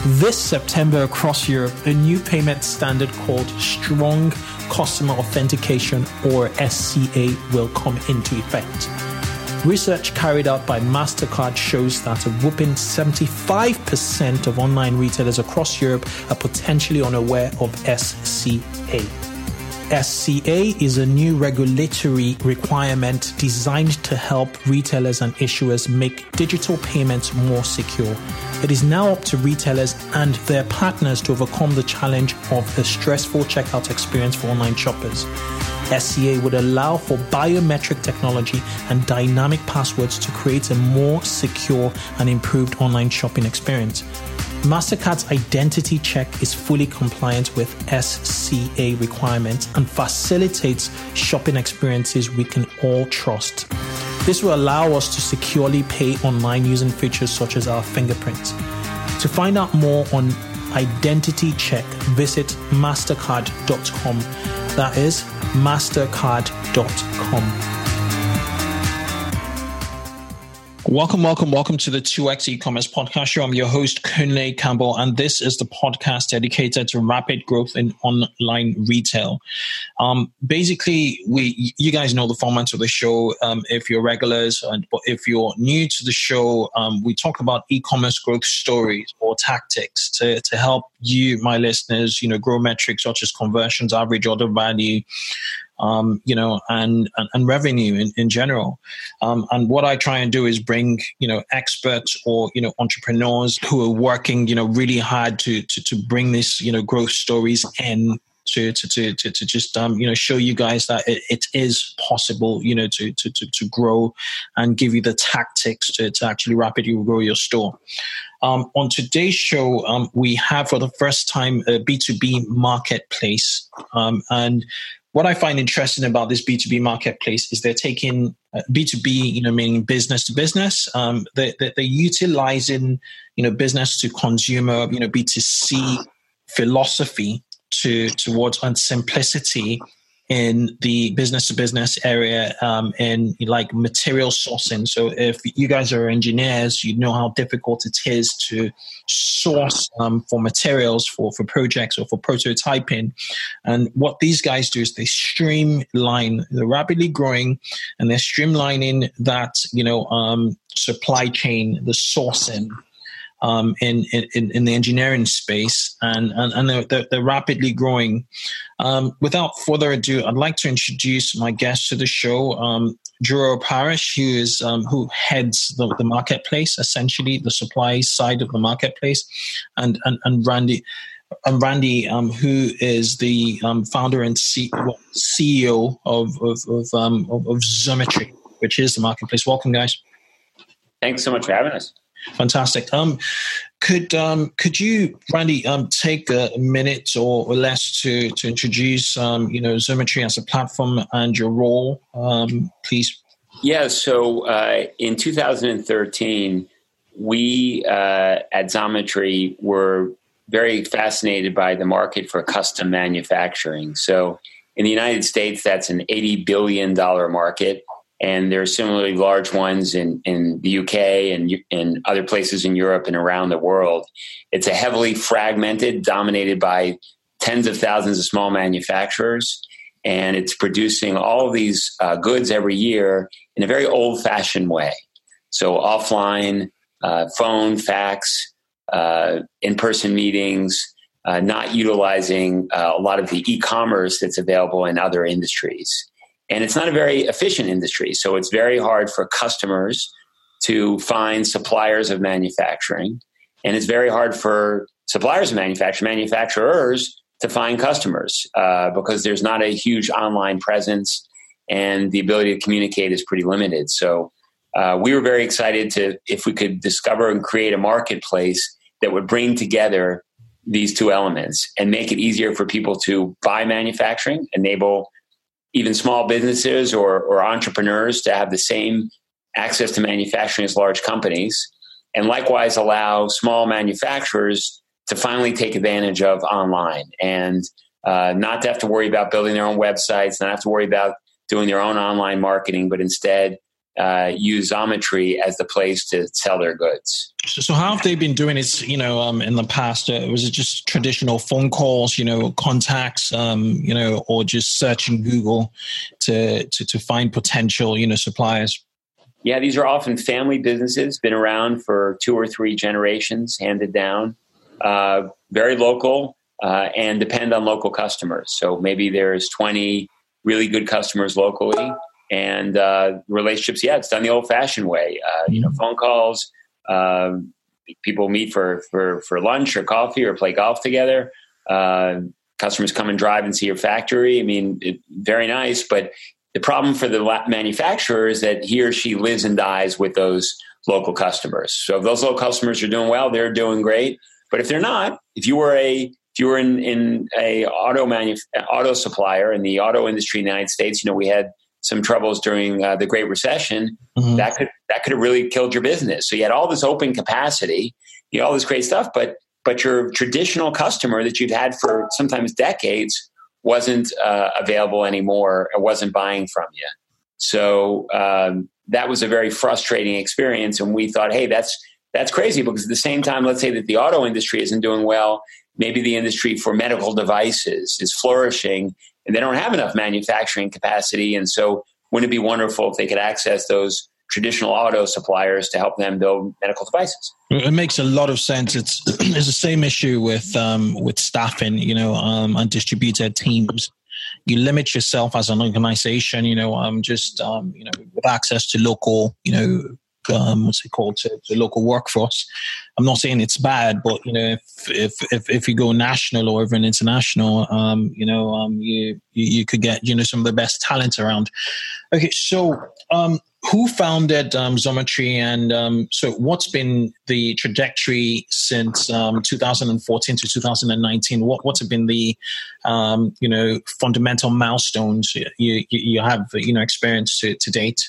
This 0.10 0.38
September 0.38 1.02
across 1.02 1.50
Europe, 1.50 1.74
a 1.88 1.94
new 1.94 2.20
payment 2.20 2.64
standard 2.64 3.10
called 3.26 3.50
Strong 3.60 4.34
Customer 4.70 5.16
Authentication 5.16 6.06
or 6.28 6.50
SCA 6.70 7.36
will 7.52 7.70
come 7.70 7.98
into 8.08 8.38
effect. 8.38 8.88
Research 9.66 10.14
carried 10.14 10.48
out 10.48 10.64
by 10.68 10.80
MasterCard 10.80 11.58
shows 11.58 12.04
that 12.04 12.24
a 12.28 12.30
whooping 12.30 12.76
75% 12.76 14.46
of 14.46 14.60
online 14.60 14.96
retailers 14.96 15.40
across 15.40 15.82
Europe 15.82 16.08
are 16.30 16.36
potentially 16.36 17.02
unaware 17.02 17.52
of 17.60 17.76
SCA. 17.76 19.35
SCA 19.92 20.74
is 20.84 20.98
a 20.98 21.06
new 21.06 21.38
regulatory 21.38 22.36
requirement 22.44 23.36
designed 23.38 24.04
to 24.04 24.16
help 24.16 24.66
retailers 24.66 25.22
and 25.22 25.36
issuers 25.36 25.88
make 25.88 26.32
digital 26.32 26.78
payments 26.78 27.36
more 27.36 27.64
secure. 27.64 28.16
It 28.64 28.72
is 28.72 28.82
now 28.82 29.10
up 29.10 29.24
to 29.26 29.38
retailers 29.38 29.94
and 30.16 30.34
their 30.48 30.64
partners 30.64 31.22
to 31.22 31.34
overcome 31.34 31.76
the 31.76 31.84
challenge 31.84 32.34
of 32.52 32.76
the 32.76 32.84
stressful 32.84 33.42
checkout 33.42 33.92
experience 33.92 34.36
for 34.36 34.48
online 34.48 34.74
shoppers. 34.74 35.28
SCA 35.96 36.42
would 36.44 36.56
allow 36.56 36.98
for 36.98 37.18
biometric 37.30 38.02
technology 38.02 38.64
and 38.90 39.06
dynamic 39.06 39.60
passwords 39.68 40.18
to 40.18 40.32
create 40.32 40.72
a 40.72 40.76
more 40.76 41.22
secure 41.22 41.94
and 42.18 42.28
improved 42.28 42.76
online 42.82 43.12
shopping 43.12 43.46
experience. 43.46 44.04
MasterCard's 44.64 45.32
identity 45.32 46.00
check 46.00 46.42
is 46.42 46.54
fully 46.54 46.88
compliant 46.88 47.56
with 47.56 47.70
SCA 47.90 48.98
requirements 49.00 49.70
and 49.76 49.90
facilitates 49.90 50.90
shopping 51.16 51.56
experiences 51.56 52.30
we 52.32 52.44
can 52.44 52.66
all 52.84 53.06
trust. 53.08 53.70
This 54.26 54.42
will 54.42 54.56
allow 54.56 54.92
us 54.94 55.14
to 55.14 55.22
securely 55.22 55.84
pay 55.84 56.16
online 56.18 56.66
using 56.66 56.90
features 56.90 57.30
such 57.30 57.58
as 57.58 57.68
our 57.68 57.84
fingerprints. 57.84 58.52
To 59.22 59.28
find 59.28 59.58
out 59.58 59.74
more 59.74 60.06
on 60.12 60.32
identity 60.74 61.52
check, 61.54 61.86
visit 62.16 62.48
mastercard.com. 62.72 64.20
That 64.76 64.98
is 64.98 65.24
mastercard.com. 65.54 67.75
Welcome, 70.88 71.24
welcome, 71.24 71.50
welcome 71.50 71.78
to 71.78 71.90
the 71.90 71.98
2x 72.00 72.48
e-commerce 72.48 72.86
podcast 72.86 73.26
show. 73.26 73.44
I'm 73.44 73.56
your 73.56 73.68
host, 73.68 74.04
Kunle 74.04 74.56
Campbell, 74.56 74.96
and 74.96 75.18
this 75.18 75.42
is 75.42 75.58
the 75.58 75.66
podcast 75.66 76.30
dedicated 76.30 76.88
to 76.90 77.00
rapid 77.00 77.44
growth 77.48 77.76
in 77.76 77.96
online 78.04 78.76
retail. 78.88 79.40
Um, 80.00 80.32
basically, 80.46 81.22
we, 81.28 81.74
you 81.80 81.92
guys 81.92 82.14
know 82.14 82.28
the 82.28 82.36
format 82.36 82.72
of 82.72 82.78
the 82.78 82.88
show. 82.88 83.34
Um, 83.42 83.64
if 83.70 83.90
you're 83.90 84.04
regulars, 84.04 84.62
and 84.62 84.86
but 84.92 85.02
if 85.06 85.28
you're 85.28 85.56
new 85.58 85.90
to 85.90 86.06
the 86.06 86.12
show, 86.12 86.70
um, 86.76 87.04
we 87.04 87.16
talk 87.16 87.40
about 87.40 87.64
e-commerce 87.70 88.20
growth 88.20 88.46
stories 88.46 89.12
or 89.20 89.36
tactics 89.40 90.08
to, 90.12 90.40
to 90.40 90.56
help 90.56 90.86
you, 91.00 91.42
my 91.42 91.58
listeners, 91.58 92.22
you 92.22 92.30
know, 92.30 92.38
grow 92.38 92.60
metrics 92.60 93.02
such 93.02 93.24
as 93.24 93.32
conversions, 93.32 93.92
average 93.92 94.28
order 94.28 94.48
value, 94.48 95.02
um, 95.80 96.22
you 96.26 96.36
know, 96.36 96.62
and, 96.70 97.10
and, 97.18 97.30
and 97.34 97.48
revenue 97.48 97.96
in, 97.96 98.12
in 98.16 98.30
general. 98.30 98.80
Um, 99.22 99.46
and 99.52 99.70
what 99.70 99.86
I 99.86 99.96
try 99.96 100.20
and 100.20 100.32
do 100.32 100.46
is 100.46 100.60
bring, 100.60 101.00
you 101.20 101.28
know, 101.28 101.44
experts 101.52 102.20
or, 102.26 102.52
you 102.56 102.62
know, 102.62 102.74
entrepreneurs 102.80 103.58
who 103.68 103.84
are 103.84 103.90
working, 103.90 104.48
you 104.48 104.56
know, 104.56 104.66
really 104.66 105.00
hard 105.00 105.40
to, 105.40 105.62
to, 105.62 105.84
to 105.84 105.96
bring 106.08 106.32
this, 106.32 106.62
you 106.62 106.72
know, 106.72 106.82
growth 106.82 107.12
stories 107.12 107.66
in 107.80 108.20
to, 108.46 108.72
to, 108.72 108.88
to, 108.88 109.14
to, 109.14 109.32
to 109.32 109.46
just, 109.46 109.76
um, 109.76 110.00
you 110.00 110.08
know, 110.08 110.14
show 110.14 110.38
you 110.38 110.54
guys 110.54 110.88
that 110.88 111.04
it, 111.08 111.24
it 111.30 111.46
is 111.54 111.96
possible, 112.00 112.62
you 112.64 112.76
know, 112.76 112.88
to, 112.88 113.12
to, 113.12 113.32
to, 113.32 113.48
to 113.52 113.68
grow 113.70 114.14
and 114.56 114.78
give 114.78 114.94
you 114.94 115.02
the 115.02 115.14
tactics 115.14 115.92
to, 115.94 116.12
to 116.12 116.26
actually 116.26 116.56
rapidly 116.56 116.96
grow 117.04 117.20
your 117.20 117.36
store. 117.36 117.78
Um, 118.42 118.70
on 118.76 118.90
today's 118.90 119.36
show, 119.36 119.86
um, 119.88 120.10
we 120.14 120.36
have 120.36 120.70
for 120.70 120.78
the 120.78 120.90
first 121.00 121.28
time 121.28 121.62
a 121.68 121.80
B2B 121.80 122.48
marketplace. 122.48 123.68
Um, 123.94 124.22
and 124.30 124.66
what 125.16 125.26
I 125.26 125.34
find 125.34 125.62
interesting 125.62 126.04
about 126.04 126.28
this 126.28 126.44
B2B 126.44 126.82
marketplace 126.82 127.50
is 127.50 127.62
they're 127.62 127.74
taking 127.74 128.36
uh, 128.54 128.64
B2B, 128.70 129.06
you 129.06 129.42
know, 129.42 129.50
meaning 129.50 129.84
business 129.84 130.26
to 130.26 130.34
business. 130.34 130.94
Um, 130.94 131.26
they, 131.36 131.54
they, 131.58 131.72
they're 131.74 131.86
utilizing, 131.86 133.00
you 133.38 133.44
know, 133.44 133.52
business 133.52 133.98
to 134.02 134.10
consumer, 134.10 134.92
you 134.92 135.00
know, 135.00 135.08
B2C 135.08 136.06
philosophy 136.50 137.46
to 137.76 138.10
towards 138.10 138.62
and 138.62 138.78
simplicity 138.78 139.80
in 140.28 140.76
the 140.82 141.12
business 141.12 141.48
to 141.48 141.54
business 141.54 142.04
area 142.04 142.56
um, 142.62 142.94
in 142.98 143.36
like 143.42 143.74
material 143.74 144.30
sourcing. 144.30 144.88
So 144.88 145.12
if 145.16 145.40
you 145.44 145.68
guys 145.68 145.94
are 145.94 146.10
engineers, 146.10 146.84
you 146.84 146.98
know 146.98 147.14
how 147.14 147.30
difficult 147.30 147.86
it 147.86 147.98
is 148.06 148.36
to 148.50 148.72
source 149.08 149.90
um, 150.00 150.26
for 150.30 150.42
materials 150.42 151.08
for, 151.08 151.32
for 151.34 151.44
projects 151.44 152.00
or 152.00 152.08
for 152.08 152.20
prototyping. 152.20 153.14
And 153.66 153.90
what 153.94 154.20
these 154.20 154.42
guys 154.42 154.70
do 154.70 154.82
is 154.82 154.96
they 154.96 155.06
streamline, 155.06 156.46
they're 156.50 156.66
rapidly 156.66 157.08
growing 157.08 157.60
and 158.00 158.10
they're 158.10 158.18
streamlining 158.18 159.12
that, 159.20 159.54
you 159.74 159.84
know, 159.84 160.06
um, 160.08 160.58
supply 160.76 161.28
chain, 161.28 161.80
the 161.86 161.92
sourcing 161.92 162.70
um, 163.46 163.76
in, 163.80 164.06
in, 164.12 164.50
in 164.52 164.66
the 164.66 164.74
engineering 164.74 165.28
space, 165.28 165.96
and 166.02 166.32
and, 166.32 166.52
and 166.54 166.90
they're, 166.90 167.06
they're 167.12 167.24
rapidly 167.24 167.72
growing. 167.72 168.26
Um, 168.80 169.16
without 169.22 169.52
further 169.60 169.92
ado, 169.92 170.26
I'd 170.26 170.34
like 170.34 170.56
to 170.58 170.70
introduce 170.70 171.38
my 171.38 171.52
guest 171.52 171.88
to 171.90 171.96
the 171.96 172.08
show. 172.08 172.54
Um, 172.54 172.98
Drew 173.22 173.60
Parrish, 173.60 174.16
who 174.16 174.24
is 174.24 174.62
um, 174.62 174.84
who 174.86 175.08
heads 175.14 175.76
the, 175.78 175.94
the 175.98 176.04
marketplace, 176.04 176.80
essentially 176.80 177.38
the 177.38 177.52
supply 177.52 178.02
side 178.02 178.42
of 178.42 178.50
the 178.50 178.58
marketplace, 178.58 179.24
and 179.78 180.00
and, 180.06 180.18
and 180.26 180.46
Randy 180.46 180.84
and 181.46 181.62
Randy, 181.62 182.10
um, 182.10 182.32
who 182.32 182.72
is 182.80 183.18
the 183.18 183.60
um, 183.64 183.86
founder 183.86 184.24
and 184.24 184.40
C- 184.40 184.72
CEO 185.14 185.98
of 186.06 186.42
of 186.42 186.60
of, 186.68 186.88
um, 186.96 187.28
of, 187.30 187.46
of 187.48 187.58
Xometry, 187.58 188.34
which 188.58 188.80
is 188.80 188.96
the 188.96 189.02
marketplace. 189.02 189.46
Welcome, 189.46 189.72
guys. 189.72 190.02
Thanks 191.00 191.24
so 191.24 191.32
much 191.32 191.46
for 191.46 191.54
having 191.54 191.74
us. 191.74 191.94
Fantastic. 192.34 192.92
Um, 192.94 193.20
could 193.82 194.14
um, 194.16 194.52
could 194.58 194.80
you, 194.80 195.18
Randy, 195.32 195.66
um, 195.66 195.88
take 195.88 196.30
a 196.30 196.52
minute 196.58 197.16
or, 197.16 197.46
less 197.54 198.02
to 198.02 198.30
to 198.32 198.48
introduce 198.48 199.16
um, 199.18 199.50
you 199.50 199.62
know 199.62 199.76
Xometry 199.76 200.26
as 200.26 200.38
a 200.38 200.42
platform 200.42 201.02
and 201.14 201.38
your 201.38 201.50
role, 201.50 202.02
um, 202.14 202.72
please? 202.84 203.22
Yeah. 203.62 203.88
So 203.88 204.48
uh, 204.48 204.88
in 204.98 205.16
2013, 205.16 206.68
we 207.18 207.86
uh, 207.88 208.40
at 208.52 208.66
Xometry 208.66 209.56
were 209.62 210.12
very 210.50 210.84
fascinated 210.84 211.56
by 211.56 211.76
the 211.76 211.86
market 211.86 212.30
for 212.30 212.42
custom 212.44 212.90
manufacturing. 212.90 213.96
So 213.96 214.40
in 214.76 214.84
the 214.84 214.92
United 214.92 215.24
States, 215.24 215.64
that's 215.64 215.90
an 215.90 216.02
$80 216.10 216.46
billion 216.46 216.94
market 216.94 217.84
and 218.22 218.52
there 218.52 218.62
are 218.62 218.66
similarly 218.66 219.16
large 219.16 219.54
ones 219.54 219.94
in, 219.94 220.22
in 220.24 220.60
the 220.62 220.80
UK 220.80 220.96
and 221.34 221.52
in 221.70 222.02
other 222.06 222.24
places 222.24 222.64
in 222.64 222.76
Europe 222.76 223.08
and 223.08 223.16
around 223.16 223.50
the 223.50 223.58
world. 223.58 224.08
It's 224.52 224.68
a 224.68 224.74
heavily 224.74 225.14
fragmented, 225.14 226.04
dominated 226.04 226.60
by 226.60 226.98
tens 227.42 227.68
of 227.68 227.78
thousands 227.78 228.18
of 228.18 228.26
small 228.26 228.52
manufacturers, 228.52 229.62
and 230.06 230.38
it's 230.38 230.56
producing 230.56 231.18
all 231.18 231.52
these 231.52 231.94
uh, 232.00 232.16
goods 232.16 232.52
every 232.52 232.76
year 232.76 233.30
in 233.56 233.64
a 233.64 233.68
very 233.68 233.86
old 233.86 234.24
fashioned 234.24 234.70
way. 234.70 234.94
So, 235.50 235.78
offline, 235.78 236.70
uh, 237.02 237.28
phone, 237.38 237.78
fax, 237.78 238.54
uh, 238.92 239.40
in 239.62 239.76
person 239.76 240.16
meetings, 240.16 240.82
uh, 241.26 241.40
not 241.40 241.74
utilizing 241.74 242.68
uh, 242.72 242.94
a 242.98 243.02
lot 243.02 243.20
of 243.20 243.30
the 243.30 243.44
e 243.52 243.60
commerce 243.60 244.20
that's 244.20 244.38
available 244.38 244.86
in 244.86 244.98
other 244.98 245.26
industries. 245.26 246.10
And 246.50 246.64
it's 246.64 246.76
not 246.76 246.88
a 246.88 246.92
very 246.92 247.22
efficient 247.22 247.70
industry. 247.70 248.14
So 248.14 248.36
it's 248.36 248.50
very 248.50 248.78
hard 248.78 249.10
for 249.10 249.28
customers 249.28 250.12
to 250.64 251.00
find 251.00 251.48
suppliers 251.48 252.10
of 252.10 252.22
manufacturing. 252.22 253.20
And 253.64 253.76
it's 253.76 253.86
very 253.86 254.10
hard 254.10 254.36
for 254.36 254.88
suppliers 255.08 255.52
of 255.52 255.56
manufacturing, 255.56 256.12
manufacturers 256.12 257.20
to 257.42 257.50
find 257.50 257.80
customers 257.80 258.46
uh, 258.56 258.92
because 258.92 259.24
there's 259.24 259.44
not 259.44 259.64
a 259.64 259.74
huge 259.74 260.10
online 260.10 260.60
presence 260.60 261.28
and 261.70 262.12
the 262.12 262.20
ability 262.20 262.54
to 262.54 262.60
communicate 262.60 263.12
is 263.12 263.24
pretty 263.24 263.44
limited. 263.44 263.90
So 263.90 264.32
uh, 264.76 265.00
we 265.02 265.14
were 265.14 265.22
very 265.22 265.44
excited 265.44 265.90
to, 265.92 266.18
if 266.28 266.46
we 266.46 266.54
could 266.54 266.82
discover 266.82 267.30
and 267.30 267.44
create 267.44 267.74
a 267.74 267.78
marketplace 267.78 268.78
that 269.02 269.12
would 269.12 269.28
bring 269.28 269.56
together 269.56 270.24
these 270.66 270.94
two 270.94 271.12
elements 271.12 271.72
and 271.78 271.92
make 271.92 272.12
it 272.12 272.20
easier 272.20 272.54
for 272.54 272.66
people 272.66 272.96
to 273.00 273.36
buy 273.42 273.66
manufacturing, 273.66 274.48
enable 274.54 275.10
even 275.76 275.94
small 275.94 276.26
businesses 276.26 276.94
or, 276.94 277.22
or 277.22 277.44
entrepreneurs 277.46 278.22
to 278.22 278.34
have 278.34 278.50
the 278.50 278.58
same 278.58 279.10
access 279.58 279.92
to 279.92 280.02
manufacturing 280.02 280.64
as 280.64 280.76
large 280.76 281.04
companies, 281.04 281.70
and 282.16 282.28
likewise 282.28 282.78
allow 282.78 283.28
small 283.28 283.68
manufacturers 283.68 284.82
to 285.08 285.16
finally 285.16 285.54
take 285.54 285.76
advantage 285.76 286.22
of 286.22 286.42
online 286.44 287.04
and 287.22 287.64
uh, 288.06 288.34
not 288.36 288.62
to 288.62 288.68
have 288.70 288.80
to 288.80 288.88
worry 288.88 289.08
about 289.08 289.32
building 289.32 289.54
their 289.54 289.66
own 289.66 289.78
websites, 289.78 290.40
not 290.40 290.50
have 290.50 290.62
to 290.62 290.70
worry 290.70 290.86
about 290.86 291.16
doing 291.50 291.68
their 291.68 291.82
own 291.82 291.98
online 291.98 292.40
marketing, 292.40 292.88
but 292.90 293.02
instead 293.02 293.58
uh, 293.98 294.32
use 294.36 294.72
Xometry 294.72 295.40
as 295.40 295.58
the 295.58 295.66
place 295.66 296.06
to 296.08 296.28
sell 296.34 296.60
their 296.60 296.76
goods. 296.76 297.34
So, 297.46 297.74
how 297.74 297.96
have 297.96 298.04
they 298.04 298.16
been 298.16 298.34
doing 298.34 298.58
it? 298.58 298.82
You 298.82 298.98
know, 298.98 299.20
um, 299.20 299.42
in 299.42 299.56
the 299.56 299.64
past, 299.64 300.10
uh, 300.10 300.28
was 300.30 300.44
it 300.44 300.52
just 300.52 300.88
traditional 300.88 301.40
phone 301.40 301.70
calls? 301.70 302.18
You 302.18 302.26
know, 302.26 302.52
contacts. 302.52 303.32
Um, 303.32 303.80
you 303.82 303.94
know, 303.94 304.24
or 304.28 304.44
just 304.44 304.80
searching 304.80 305.24
Google 305.24 305.72
to, 306.22 306.66
to 306.66 306.86
to 306.86 307.00
find 307.00 307.32
potential 307.32 307.98
you 307.98 308.08
know 308.08 308.16
suppliers. 308.16 308.84
Yeah, 309.44 309.60
these 309.60 309.78
are 309.78 309.86
often 309.86 310.18
family 310.18 310.58
businesses, 310.58 311.20
been 311.20 311.32
around 311.32 311.84
for 311.84 312.18
two 312.20 312.36
or 312.36 312.48
three 312.48 312.76
generations, 312.76 313.58
handed 313.60 313.94
down, 313.94 314.36
uh, 314.82 315.28
very 315.52 315.78
local, 315.78 316.36
uh, 316.64 316.90
and 316.98 317.20
depend 317.20 317.54
on 317.54 317.64
local 317.64 317.92
customers. 317.92 318.52
So 318.58 318.78
maybe 318.78 319.10
there's 319.10 319.48
20 319.50 320.08
really 320.44 320.68
good 320.68 320.88
customers 320.88 321.38
locally, 321.38 321.92
and 322.32 322.78
uh, 322.78 323.20
relationships. 323.28 323.84
Yeah, 323.84 323.98
it's 323.98 324.10
done 324.10 324.24
the 324.24 324.30
old-fashioned 324.30 324.88
way. 324.88 325.20
Uh, 325.26 325.52
you 325.52 325.62
know, 325.62 325.70
mm-hmm. 325.70 325.78
phone 325.78 325.96
calls. 325.96 326.52
Um, 326.88 327.54
people 328.04 328.30
meet 328.30 328.54
for 328.54 328.84
for 328.92 329.22
for 329.22 329.40
lunch 329.40 329.76
or 329.76 329.84
coffee 329.84 330.24
or 330.24 330.36
play 330.36 330.54
golf 330.54 330.82
together. 330.82 331.32
Uh, 331.70 332.22
customers 332.58 332.92
come 332.92 333.10
and 333.10 333.20
drive 333.20 333.44
and 333.44 333.56
see 333.56 333.66
your 333.66 333.76
factory. 333.76 334.40
I 334.40 334.44
mean, 334.44 334.80
it, 334.82 335.00
very 335.10 335.48
nice, 335.48 335.84
but 335.84 336.12
the 336.54 336.60
problem 336.60 336.94
for 336.94 337.10
the 337.10 337.22
manufacturer 337.48 338.28
is 338.28 338.42
that 338.42 338.64
he 338.64 338.82
or 338.82 338.94
she 338.94 339.16
lives 339.16 339.44
and 339.44 339.58
dies 339.58 340.00
with 340.00 340.14
those 340.14 340.56
local 340.88 341.14
customers. 341.14 341.74
So 341.74 341.98
if 341.98 342.04
those 342.04 342.24
local 342.24 342.38
customers 342.38 342.82
are 342.82 342.88
doing 342.88 343.10
well, 343.10 343.30
they're 343.30 343.52
doing 343.52 343.82
great. 343.82 344.20
But 344.52 344.62
if 344.62 344.70
they're 344.70 344.80
not, 344.80 345.20
if 345.36 345.48
you 345.48 345.58
were 345.58 345.76
a 345.76 346.04
if 346.04 346.40
you 346.40 346.48
were 346.48 346.58
in, 346.58 346.80
in 346.80 347.28
a 347.38 347.66
auto 347.66 348.06
manuf- 348.06 348.42
auto 348.72 348.94
supplier 348.94 349.54
in 349.54 349.62
the 349.62 349.80
auto 349.80 350.08
industry 350.08 350.40
in 350.40 350.46
the 350.46 350.52
United 350.52 350.70
States, 350.70 351.04
you 351.04 351.10
know 351.10 351.16
we 351.16 351.28
had 351.28 351.52
some 351.86 352.02
troubles 352.02 352.42
during 352.42 352.84
uh, 352.84 352.96
the 352.96 353.06
Great 353.06 353.30
Recession, 353.30 353.96
mm-hmm. 354.18 354.38
that 354.38 354.58
could 354.58 354.70
that 354.90 355.04
could 355.04 355.12
have 355.12 355.22
really 355.22 355.48
killed 355.50 355.74
your 355.74 355.84
business. 355.84 356.28
So 356.28 356.36
you 356.36 356.42
had 356.42 356.52
all 356.52 356.68
this 356.68 356.84
open 356.84 357.14
capacity, 357.14 357.94
you 358.32 358.42
had 358.42 358.48
all 358.48 358.54
this 358.54 358.66
great 358.66 358.84
stuff, 358.84 359.10
but 359.14 359.36
but 359.64 359.84
your 359.84 360.10
traditional 360.12 360.72
customer 360.72 361.24
that 361.24 361.40
you've 361.40 361.52
had 361.52 361.76
for 361.76 362.08
sometimes 362.12 362.54
decades 362.54 363.30
wasn't 363.64 364.12
uh, 364.24 364.50
available 364.60 365.06
anymore 365.06 365.70
and 365.74 365.84
wasn't 365.84 366.12
buying 366.12 366.48
from 366.48 366.66
you. 366.74 366.88
So 367.38 368.08
um, 368.14 368.68
that 368.88 369.08
was 369.08 369.22
a 369.22 369.28
very 369.28 369.52
frustrating 369.52 370.16
experience, 370.16 370.80
and 370.80 370.92
we 370.92 371.12
thought, 371.12 371.34
hey, 371.34 371.46
that's 371.46 371.78
that's 372.14 372.32
crazy 372.32 372.64
because 372.64 372.84
at 372.84 372.90
the 372.90 372.96
same 372.96 373.22
time, 373.22 373.46
let's 373.46 373.62
say 373.62 373.70
that 373.72 373.86
the 373.86 373.98
auto 373.98 374.26
industry 374.26 374.62
isn't 374.64 374.82
doing 374.82 375.04
well, 375.04 375.44
maybe 375.78 376.02
the 376.02 376.16
industry 376.16 376.58
for 376.58 376.74
medical 376.74 377.14
devices 377.14 377.98
is 378.00 378.12
flourishing 378.12 378.96
and 379.26 379.36
they 379.36 379.40
don't 379.40 379.56
have 379.56 379.74
enough 379.74 379.96
manufacturing 379.96 380.70
capacity. 380.70 381.36
And 381.36 381.50
so, 381.50 381.84
wouldn't 382.12 382.30
it 382.30 382.32
be 382.32 382.40
wonderful 382.40 382.92
if 382.92 382.98
they 382.98 383.08
could 383.08 383.18
access 383.18 383.68
those 383.68 384.08
traditional 384.30 384.72
auto 384.72 385.06
suppliers 385.06 385.70
to 385.70 385.78
help 385.78 385.98
them 385.98 386.18
build 386.20 386.54
medical 386.62 386.86
devices? 386.86 387.34
It 387.50 387.74
makes 387.74 388.00
a 388.00 388.04
lot 388.04 388.30
of 388.30 388.40
sense. 388.40 388.76
It's 388.76 389.02
it's 389.08 389.46
the 389.46 389.52
same 389.52 389.84
issue 389.84 390.22
with 390.22 390.56
um, 390.56 390.94
with 390.96 391.20
staffing, 391.20 391.78
you 391.78 391.96
know, 391.96 392.16
um, 392.16 392.56
and 392.56 392.70
distributed 392.70 393.36
teams. 393.36 393.92
You 394.46 394.58
limit 394.58 394.94
yourself 394.94 395.36
as 395.36 395.50
an 395.50 395.62
organization, 395.62 396.46
you 396.46 396.56
know, 396.56 396.76
um, 396.76 397.02
just 397.02 397.42
um, 397.42 397.74
you 397.76 397.84
know, 397.84 397.92
with 398.14 398.26
access 398.26 398.68
to 398.72 398.80
local, 398.80 399.36
you 399.44 399.52
know, 399.52 399.98
um, 400.30 400.66
what's 400.66 400.84
it 400.86 400.90
called 400.90 401.18
to 401.18 401.40
the 401.50 401.56
local 401.56 401.84
workforce. 401.84 402.48
I'm 402.98 403.06
not 403.06 403.18
saying 403.18 403.42
it's 403.42 403.58
bad, 403.58 404.02
but 404.04 404.26
you 404.26 404.34
know, 404.34 404.54
if 404.54 404.90
if 404.90 405.14
if, 405.32 405.50
if 405.50 405.68
you 405.68 405.76
go 405.76 405.92
national 405.92 406.50
or 406.50 406.64
even 406.64 406.86
international, 406.86 407.68
um, 407.70 408.12
you 408.16 408.26
know, 408.26 408.54
um, 408.54 408.80
you, 408.80 409.20
you, 409.34 409.46
you 409.60 409.66
could 409.66 409.82
get 409.82 410.04
you 410.04 410.16
know 410.16 410.24
some 410.24 410.40
of 410.40 410.46
the 410.46 410.54
best 410.54 410.82
talent 410.82 411.20
around. 411.20 411.52
Okay, 412.14 412.30
so 412.32 412.82
um, 413.12 413.40
who 413.72 413.88
founded 413.88 414.56
um, 414.56 414.76
Xometry, 414.76 415.36
and 415.36 415.72
um, 415.72 416.08
so 416.12 416.32
what's 416.34 416.70
been 416.70 417.14
the 417.28 417.56
trajectory 417.56 418.46
since 418.50 419.10
um, 419.10 419.42
2014 419.42 420.36
to 420.36 420.48
2019? 420.48 421.46
What 421.46 421.66
what's 421.66 421.84
been 421.84 422.06
the 422.06 422.38
um, 422.86 423.36
you 423.40 423.50
know 423.50 423.80
fundamental 424.00 424.50
milestones 424.50 425.34
you, 425.36 425.46
you, 425.58 425.86
you 425.90 426.22
have 426.22 426.48
you 426.54 426.74
know 426.74 426.82
experienced 426.82 427.40
to, 427.42 427.56
to 427.56 427.72
date? 427.72 428.02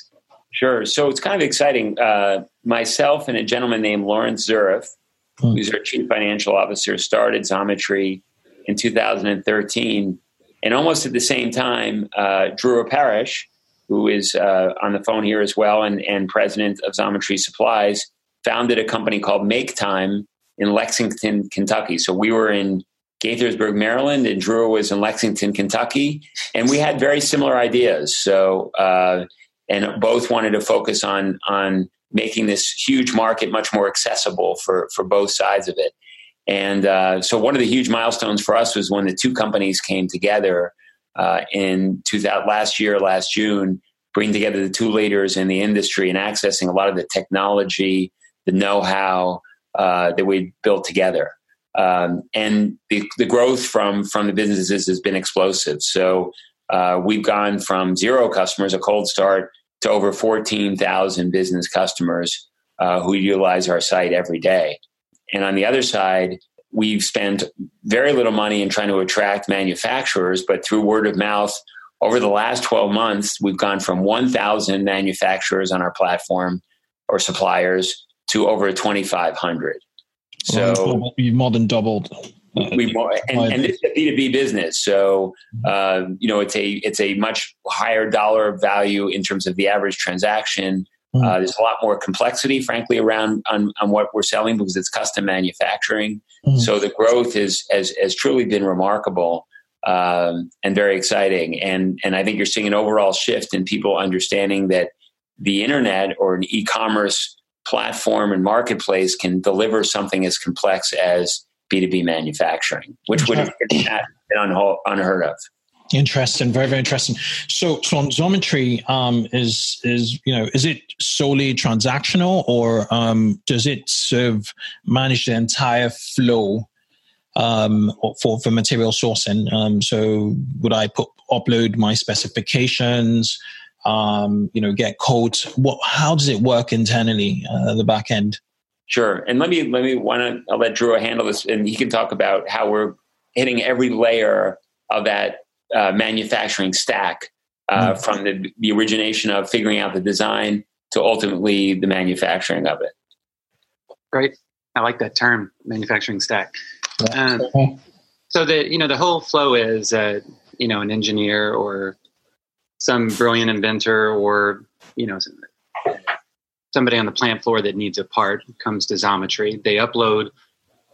Sure. 0.52 0.86
So 0.86 1.08
it's 1.08 1.20
kind 1.20 1.40
of 1.40 1.46
exciting. 1.46 1.98
Uh, 1.98 2.44
myself 2.64 3.28
and 3.28 3.36
a 3.36 3.42
gentleman 3.42 3.82
named 3.82 4.04
Laurence 4.04 4.48
Zuriff, 4.48 4.88
hmm. 5.38 5.52
who's 5.52 5.70
our 5.72 5.80
chief 5.80 6.08
financial 6.08 6.56
officer, 6.56 6.96
started 6.98 7.42
Xometry 7.42 8.22
in 8.66 8.76
2013. 8.76 10.18
And 10.62 10.74
almost 10.74 11.06
at 11.06 11.12
the 11.12 11.20
same 11.20 11.50
time, 11.50 12.08
uh, 12.16 12.48
Drew 12.56 12.84
Parrish, 12.86 13.48
who 13.88 14.08
is 14.08 14.34
uh, 14.34 14.72
on 14.82 14.92
the 14.92 15.02
phone 15.04 15.22
here 15.22 15.40
as 15.40 15.56
well 15.56 15.82
and, 15.82 16.00
and 16.02 16.28
president 16.28 16.80
of 16.84 16.92
Xometry 16.92 17.38
Supplies, 17.38 18.04
founded 18.44 18.78
a 18.78 18.84
company 18.84 19.20
called 19.20 19.42
MakeTime 19.42 20.24
in 20.58 20.72
Lexington, 20.72 21.48
Kentucky. 21.50 21.98
So 21.98 22.12
we 22.12 22.32
were 22.32 22.50
in 22.50 22.82
Gaithersburg, 23.22 23.74
Maryland, 23.74 24.26
and 24.26 24.40
Drew 24.40 24.70
was 24.70 24.90
in 24.90 25.00
Lexington, 25.00 25.52
Kentucky. 25.52 26.22
And 26.54 26.68
we 26.68 26.78
had 26.78 26.98
very 26.98 27.20
similar 27.20 27.56
ideas. 27.56 28.16
So, 28.16 28.70
uh, 28.78 29.24
and 29.68 30.00
both 30.00 30.30
wanted 30.30 30.50
to 30.50 30.60
focus 30.60 31.04
on 31.04 31.38
on 31.48 31.88
making 32.12 32.46
this 32.46 32.70
huge 32.70 33.12
market 33.12 33.50
much 33.50 33.72
more 33.72 33.88
accessible 33.88 34.56
for 34.64 34.88
for 34.94 35.04
both 35.04 35.30
sides 35.30 35.68
of 35.68 35.74
it. 35.78 35.92
And 36.46 36.86
uh, 36.86 37.22
so, 37.22 37.38
one 37.38 37.54
of 37.54 37.60
the 37.60 37.66
huge 37.66 37.88
milestones 37.88 38.42
for 38.42 38.54
us 38.56 38.76
was 38.76 38.90
when 38.90 39.06
the 39.06 39.14
two 39.14 39.32
companies 39.32 39.80
came 39.80 40.06
together 40.06 40.72
uh, 41.16 41.40
in 41.52 42.02
2000, 42.04 42.46
last 42.46 42.78
year, 42.78 43.00
last 43.00 43.32
June, 43.32 43.80
bringing 44.14 44.32
together 44.32 44.62
the 44.62 44.72
two 44.72 44.90
leaders 44.90 45.36
in 45.36 45.48
the 45.48 45.60
industry 45.60 46.08
and 46.08 46.18
accessing 46.18 46.68
a 46.68 46.72
lot 46.72 46.88
of 46.88 46.96
the 46.96 47.06
technology, 47.12 48.12
the 48.44 48.52
know-how 48.52 49.40
uh, 49.76 50.12
that 50.12 50.24
we 50.24 50.52
built 50.62 50.84
together. 50.84 51.32
Um, 51.76 52.22
and 52.32 52.78
the, 52.88 53.02
the, 53.18 53.26
growth 53.26 53.62
from 53.62 54.04
from 54.04 54.26
the 54.26 54.32
businesses 54.32 54.86
has 54.86 55.00
been 55.00 55.16
explosive. 55.16 55.82
So 55.82 56.32
uh, 56.70 57.00
we've 57.04 57.24
gone 57.24 57.58
from 57.58 57.96
zero 57.96 58.30
customers, 58.30 58.72
a 58.72 58.78
cold 58.78 59.08
start, 59.08 59.50
to 59.82 59.90
over 59.90 60.12
14,000 60.12 61.30
business 61.30 61.68
customers 61.68 62.48
uh, 62.78 63.00
who 63.00 63.14
utilize 63.14 63.68
our 63.68 63.80
site 63.80 64.12
every 64.12 64.38
day. 64.38 64.78
And 65.32 65.44
on 65.44 65.54
the 65.54 65.64
other 65.64 65.82
side, 65.82 66.38
we've 66.72 67.02
spent 67.02 67.44
very 67.84 68.12
little 68.12 68.32
money 68.32 68.62
in 68.62 68.68
trying 68.68 68.88
to 68.88 68.98
attract 68.98 69.48
manufacturers, 69.48 70.44
but 70.46 70.64
through 70.64 70.82
word 70.82 71.06
of 71.06 71.16
mouth, 71.16 71.54
over 72.02 72.20
the 72.20 72.28
last 72.28 72.62
12 72.62 72.92
months, 72.92 73.40
we've 73.40 73.56
gone 73.56 73.80
from 73.80 74.00
1,000 74.00 74.84
manufacturers 74.84 75.72
on 75.72 75.80
our 75.80 75.92
platform 75.92 76.60
or 77.08 77.18
suppliers 77.18 78.06
to 78.28 78.48
over 78.48 78.70
2,500. 78.72 79.76
So 80.44 81.12
you've 81.16 81.34
more 81.34 81.50
than 81.50 81.66
doubled. 81.66 82.10
We 82.56 82.92
more, 82.94 83.12
and, 83.28 83.52
and 83.52 83.64
is 83.66 83.78
a 83.84 83.92
B 83.94 84.10
two 84.10 84.16
B 84.16 84.28
business, 84.30 84.82
so 84.82 85.34
uh, 85.64 86.04
you 86.18 86.28
know 86.28 86.40
it's 86.40 86.56
a 86.56 86.72
it's 86.76 87.00
a 87.00 87.14
much 87.14 87.54
higher 87.66 88.08
dollar 88.08 88.56
value 88.58 89.08
in 89.08 89.22
terms 89.22 89.46
of 89.46 89.56
the 89.56 89.68
average 89.68 89.98
transaction. 89.98 90.86
Mm. 91.14 91.24
Uh, 91.24 91.38
there's 91.38 91.56
a 91.58 91.62
lot 91.62 91.76
more 91.82 91.96
complexity, 91.96 92.60
frankly, 92.60 92.98
around 92.98 93.42
on, 93.50 93.72
on 93.80 93.90
what 93.90 94.08
we're 94.12 94.22
selling 94.22 94.56
because 94.56 94.76
it's 94.76 94.88
custom 94.88 95.24
manufacturing. 95.24 96.20
Mm. 96.46 96.60
So 96.60 96.78
the 96.78 96.88
growth 96.90 97.36
is 97.36 97.64
has, 97.70 97.92
has 98.00 98.14
truly 98.14 98.44
been 98.44 98.64
remarkable 98.64 99.46
um, 99.86 100.50
and 100.62 100.74
very 100.74 100.96
exciting. 100.96 101.60
And 101.60 101.98
and 102.04 102.16
I 102.16 102.24
think 102.24 102.36
you're 102.36 102.46
seeing 102.46 102.66
an 102.66 102.74
overall 102.74 103.12
shift 103.12 103.54
in 103.54 103.64
people 103.64 103.96
understanding 103.96 104.68
that 104.68 104.90
the 105.38 105.62
internet 105.62 106.16
or 106.18 106.34
an 106.34 106.44
e-commerce 106.44 107.36
platform 107.66 108.32
and 108.32 108.42
marketplace 108.42 109.14
can 109.14 109.40
deliver 109.40 109.84
something 109.84 110.24
as 110.24 110.38
complex 110.38 110.92
as 110.92 111.44
B2B 111.72 112.04
manufacturing, 112.04 112.96
which 113.06 113.28
would 113.28 113.38
have 113.38 113.52
been 113.68 113.86
unheard 114.86 115.24
of. 115.24 115.36
Interesting, 115.92 116.50
very 116.52 116.66
very 116.66 116.80
interesting. 116.80 117.14
So, 117.48 117.80
so 117.82 117.98
on 117.98 118.06
Xometry, 118.06 118.88
um, 118.90 119.28
is 119.32 119.78
is 119.84 120.20
you 120.24 120.34
know 120.34 120.48
is 120.52 120.64
it 120.64 120.82
solely 121.00 121.54
transactional 121.54 122.44
or 122.48 122.92
um, 122.92 123.40
does 123.46 123.66
it 123.66 123.88
serve 123.88 124.52
manage 124.84 125.26
the 125.26 125.34
entire 125.34 125.90
flow 125.90 126.68
um, 127.36 127.92
for 128.20 128.40
for 128.40 128.50
material 128.50 128.90
sourcing? 128.90 129.52
Um, 129.52 129.80
so, 129.80 130.34
would 130.60 130.72
I 130.72 130.88
put 130.88 131.08
upload 131.30 131.76
my 131.76 131.94
specifications? 131.94 133.38
Um, 133.84 134.50
you 134.54 134.60
know, 134.60 134.72
get 134.72 134.98
codes. 134.98 135.44
What? 135.56 135.78
How 135.84 136.16
does 136.16 136.28
it 136.28 136.40
work 136.40 136.72
internally? 136.72 137.44
Uh, 137.48 137.74
the 137.74 137.84
back 137.84 138.10
end. 138.10 138.40
Sure, 138.86 139.24
and 139.26 139.38
let 139.38 139.50
me 139.50 139.64
let 139.64 139.82
me 139.82 139.96
want 139.96 140.20
to 140.20 140.52
I'll 140.52 140.58
let 140.58 140.74
Drew 140.74 140.94
handle 140.98 141.26
this, 141.26 141.44
and 141.44 141.68
he 141.68 141.74
can 141.74 141.88
talk 141.88 142.12
about 142.12 142.48
how 142.48 142.70
we're 142.70 142.94
hitting 143.34 143.62
every 143.62 143.90
layer 143.90 144.58
of 144.90 145.04
that 145.04 145.40
uh, 145.74 145.92
manufacturing 145.92 146.72
stack 146.72 147.32
uh, 147.68 147.92
mm-hmm. 147.92 148.00
from 148.00 148.24
the, 148.24 148.52
the 148.58 148.70
origination 148.70 149.30
of 149.30 149.50
figuring 149.50 149.78
out 149.78 149.92
the 149.92 150.00
design 150.00 150.64
to 150.92 151.02
ultimately 151.02 151.74
the 151.74 151.86
manufacturing 151.88 152.66
of 152.68 152.80
it. 152.80 152.92
Great, 154.12 154.38
I 154.76 154.80
like 154.80 155.00
that 155.00 155.16
term, 155.16 155.50
manufacturing 155.64 156.20
stack. 156.20 156.54
Um, 157.12 157.80
so 158.28 158.44
the 158.44 158.70
you 158.70 158.78
know 158.78 158.88
the 158.88 158.96
whole 158.96 159.20
flow 159.20 159.54
is 159.54 159.92
uh, 159.92 160.20
you 160.58 160.68
know 160.68 160.80
an 160.80 160.90
engineer 160.92 161.52
or 161.52 161.96
some 162.78 163.08
brilliant 163.08 163.50
inventor 163.50 164.10
or 164.10 164.64
you 164.94 165.06
know 165.06 165.18
somebody 166.76 166.98
on 166.98 167.06
the 167.06 167.12
plant 167.12 167.42
floor 167.42 167.62
that 167.62 167.74
needs 167.74 167.96
a 167.96 168.04
part 168.04 168.44
comes 168.62 168.84
to 168.84 168.94
Xometry. 168.94 169.64
They 169.64 169.76
upload 169.76 170.28